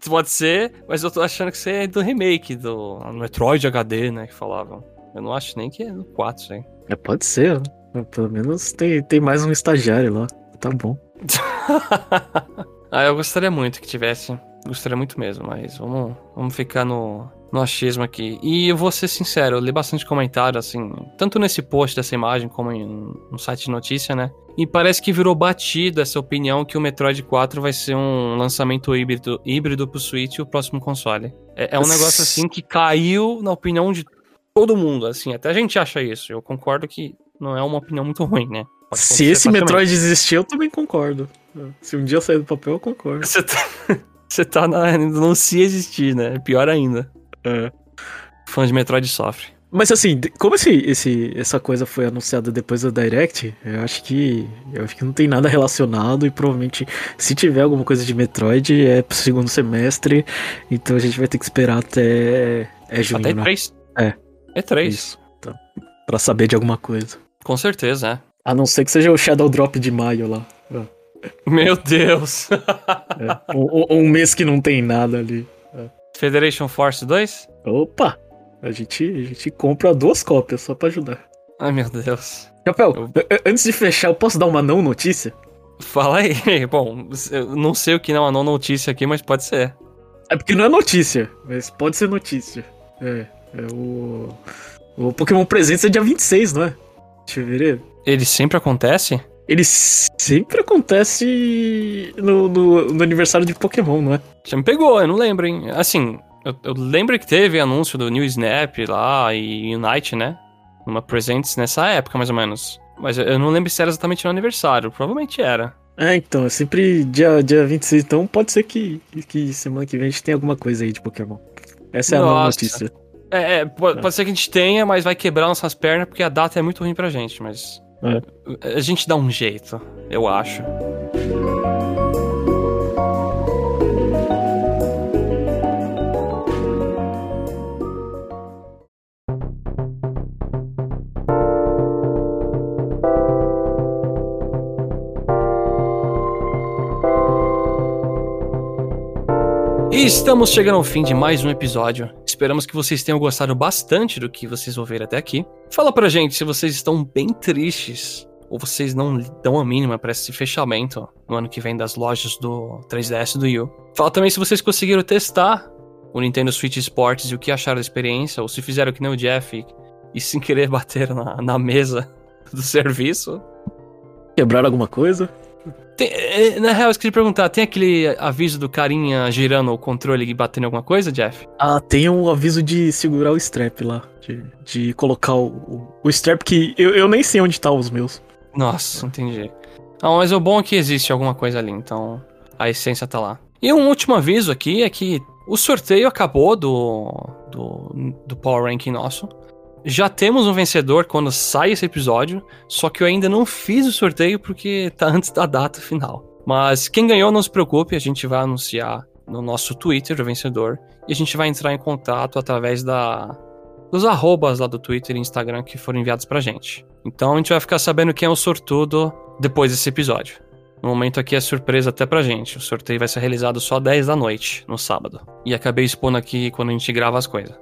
[0.05, 4.28] Pode ser, mas eu tô achando que você é do remake, do Metroid HD, né,
[4.28, 4.84] que falavam.
[5.15, 6.63] Eu não acho nem que é do 4, isso aí.
[6.89, 7.61] É, pode ser,
[7.93, 8.03] né?
[8.11, 10.28] Pelo menos tem, tem mais um estagiário lá.
[10.59, 10.97] Tá bom.
[12.91, 14.38] ah, eu gostaria muito que tivesse.
[14.68, 18.39] Gostaria muito mesmo, mas vamos, vamos ficar no, no achismo aqui.
[18.41, 22.49] E eu vou ser sincero, eu li bastante comentário, assim, tanto nesse post dessa imagem
[22.49, 24.32] como em, no site de notícia, né?
[24.57, 28.95] E parece que virou batida essa opinião que o Metroid 4 vai ser um lançamento
[28.95, 31.34] híbrido, híbrido pro Switch e o próximo console.
[31.55, 34.05] É, é um negócio assim que caiu na opinião de
[34.53, 36.32] todo mundo, assim, até a gente acha isso.
[36.32, 38.63] Eu concordo que não é uma opinião muito ruim, né?
[38.93, 41.30] Se esse Metroid existir, eu também concordo.
[41.82, 43.26] Se um dia sair do papel, eu concordo.
[43.26, 43.57] Você tá,
[44.28, 46.39] você tá na, não se existir, né?
[46.39, 47.09] Pior ainda.
[47.43, 47.71] É.
[48.47, 49.55] Fã de Metroid sofre.
[49.71, 54.47] Mas assim, como esse, esse, essa coisa foi anunciada depois do Direct, eu acho que.
[54.73, 58.86] Eu acho que não tem nada relacionado e provavelmente, se tiver alguma coisa de Metroid,
[58.86, 60.26] é pro segundo semestre.
[60.71, 62.69] Então a gente vai ter que esperar até.
[62.89, 63.19] É junho.
[63.19, 63.73] Até E3.
[63.97, 64.15] Né?
[64.55, 64.61] É.
[64.61, 64.88] E3.
[64.88, 65.19] Isso.
[65.39, 65.53] Então,
[66.07, 67.17] pra saber de alguma coisa.
[67.43, 68.19] Com certeza, é.
[68.45, 70.45] A não ser que seja o Shadow Drop de maio lá.
[71.45, 72.49] Meu Deus!
[72.51, 73.55] é.
[73.55, 75.47] um, um, mês que não tem nada ali.
[75.73, 75.89] É.
[76.17, 77.47] Federation Force 2?
[77.65, 78.17] Opa!
[78.61, 81.23] A gente, a gente compra duas cópias só pra ajudar.
[81.59, 82.49] Ai meu Deus.
[82.67, 83.39] Chapéu, eu...
[83.45, 85.34] antes de fechar, eu posso dar uma não notícia?
[85.80, 86.34] Fala aí.
[86.67, 89.76] Bom, eu não sei o que é uma não notícia aqui, mas pode ser.
[90.30, 92.65] É porque não é notícia, mas pode ser notícia.
[93.01, 94.30] É, é o.
[94.97, 96.73] O Pokémon Presentes é dia 26, não é?
[97.26, 97.82] De fevereiro.
[98.05, 99.19] Ele sempre acontece?
[99.47, 104.21] Ele sempre acontece no, no, no, aniversário de Pokémon, não é?
[104.43, 105.69] Já me pegou, eu não lembro, hein?
[105.71, 110.37] Assim, eu, eu, lembro que teve anúncio do New Snap lá e Unite, né?
[110.85, 112.79] Uma Presents nessa época, mais ou menos.
[112.97, 114.89] Mas eu não lembro se era exatamente no aniversário.
[114.89, 115.73] Provavelmente era.
[115.97, 118.03] É, então, é sempre dia, dia 26.
[118.03, 121.01] Então pode ser que, que semana que vem a gente tenha alguma coisa aí de
[121.01, 121.37] Pokémon.
[121.93, 122.29] Essa é Nossa.
[122.29, 122.91] a nova notícia.
[123.31, 124.01] É, é pode, é.
[124.01, 126.61] pode, ser que a gente tenha, mas vai quebrar nossas pernas porque a data é
[126.61, 127.41] muito ruim pra gente.
[127.41, 128.75] Mas é.
[128.75, 130.61] A gente dá um jeito, eu acho.
[149.91, 152.09] E estamos chegando ao fim de mais um episódio.
[152.36, 155.45] Esperamos que vocês tenham gostado bastante do que vocês ouviram até aqui.
[155.71, 160.11] Fala pra gente se vocês estão bem tristes ou vocês não dão a mínima para
[160.11, 164.38] esse fechamento no ano que vem das lojas do 3DS do Wii Fala também se
[164.38, 165.65] vocês conseguiram testar
[166.13, 169.11] o Nintendo Switch Sports e o que acharam da experiência, ou se fizeram que nem
[169.11, 169.65] o Jeff
[170.13, 172.13] e sem querer bater na, na mesa
[172.51, 173.41] do serviço.
[174.36, 175.29] Quebraram alguma coisa?
[175.97, 179.78] Tem, é, na real, eu esqueci de perguntar, tem aquele aviso do carinha girando o
[179.78, 181.47] controle e batendo em alguma coisa, Jeff?
[181.57, 184.03] Ah, tem um aviso de segurar o strap lá.
[184.22, 188.22] De, de colocar o, o strap que eu, eu nem sei onde tá os meus.
[188.55, 189.49] Nossa, entendi.
[190.01, 192.22] Não, mas o bom é que existe alguma coisa ali, então
[192.59, 193.39] a essência tá lá.
[193.61, 197.11] E um último aviso aqui é que o sorteio acabou do,
[197.51, 199.30] do, do Power Ranking nosso.
[199.88, 203.91] Já temos um vencedor quando sai esse episódio, só que eu ainda não fiz o
[203.91, 206.41] sorteio porque tá antes da data final.
[206.43, 210.79] Mas quem ganhou, não se preocupe, a gente vai anunciar no nosso Twitter o vencedor
[211.07, 213.38] e a gente vai entrar em contato através da
[213.91, 216.83] dos arrobas lá do Twitter e Instagram que foram enviados pra gente.
[217.05, 220.43] Então a gente vai ficar sabendo quem é o sortudo depois desse episódio.
[220.81, 222.57] No momento aqui é surpresa até pra gente.
[222.57, 225.21] O sorteio vai ser realizado só 10 da noite, no sábado.
[225.45, 227.55] E acabei expondo aqui quando a gente grava as coisas.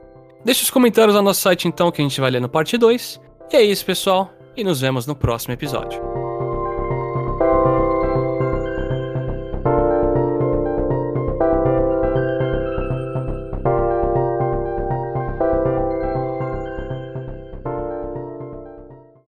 [0.46, 3.20] Deixe os comentários no nosso site então que a gente vai ler no parte 2.
[3.52, 6.13] E é isso, pessoal, e nos vemos no próximo episódio.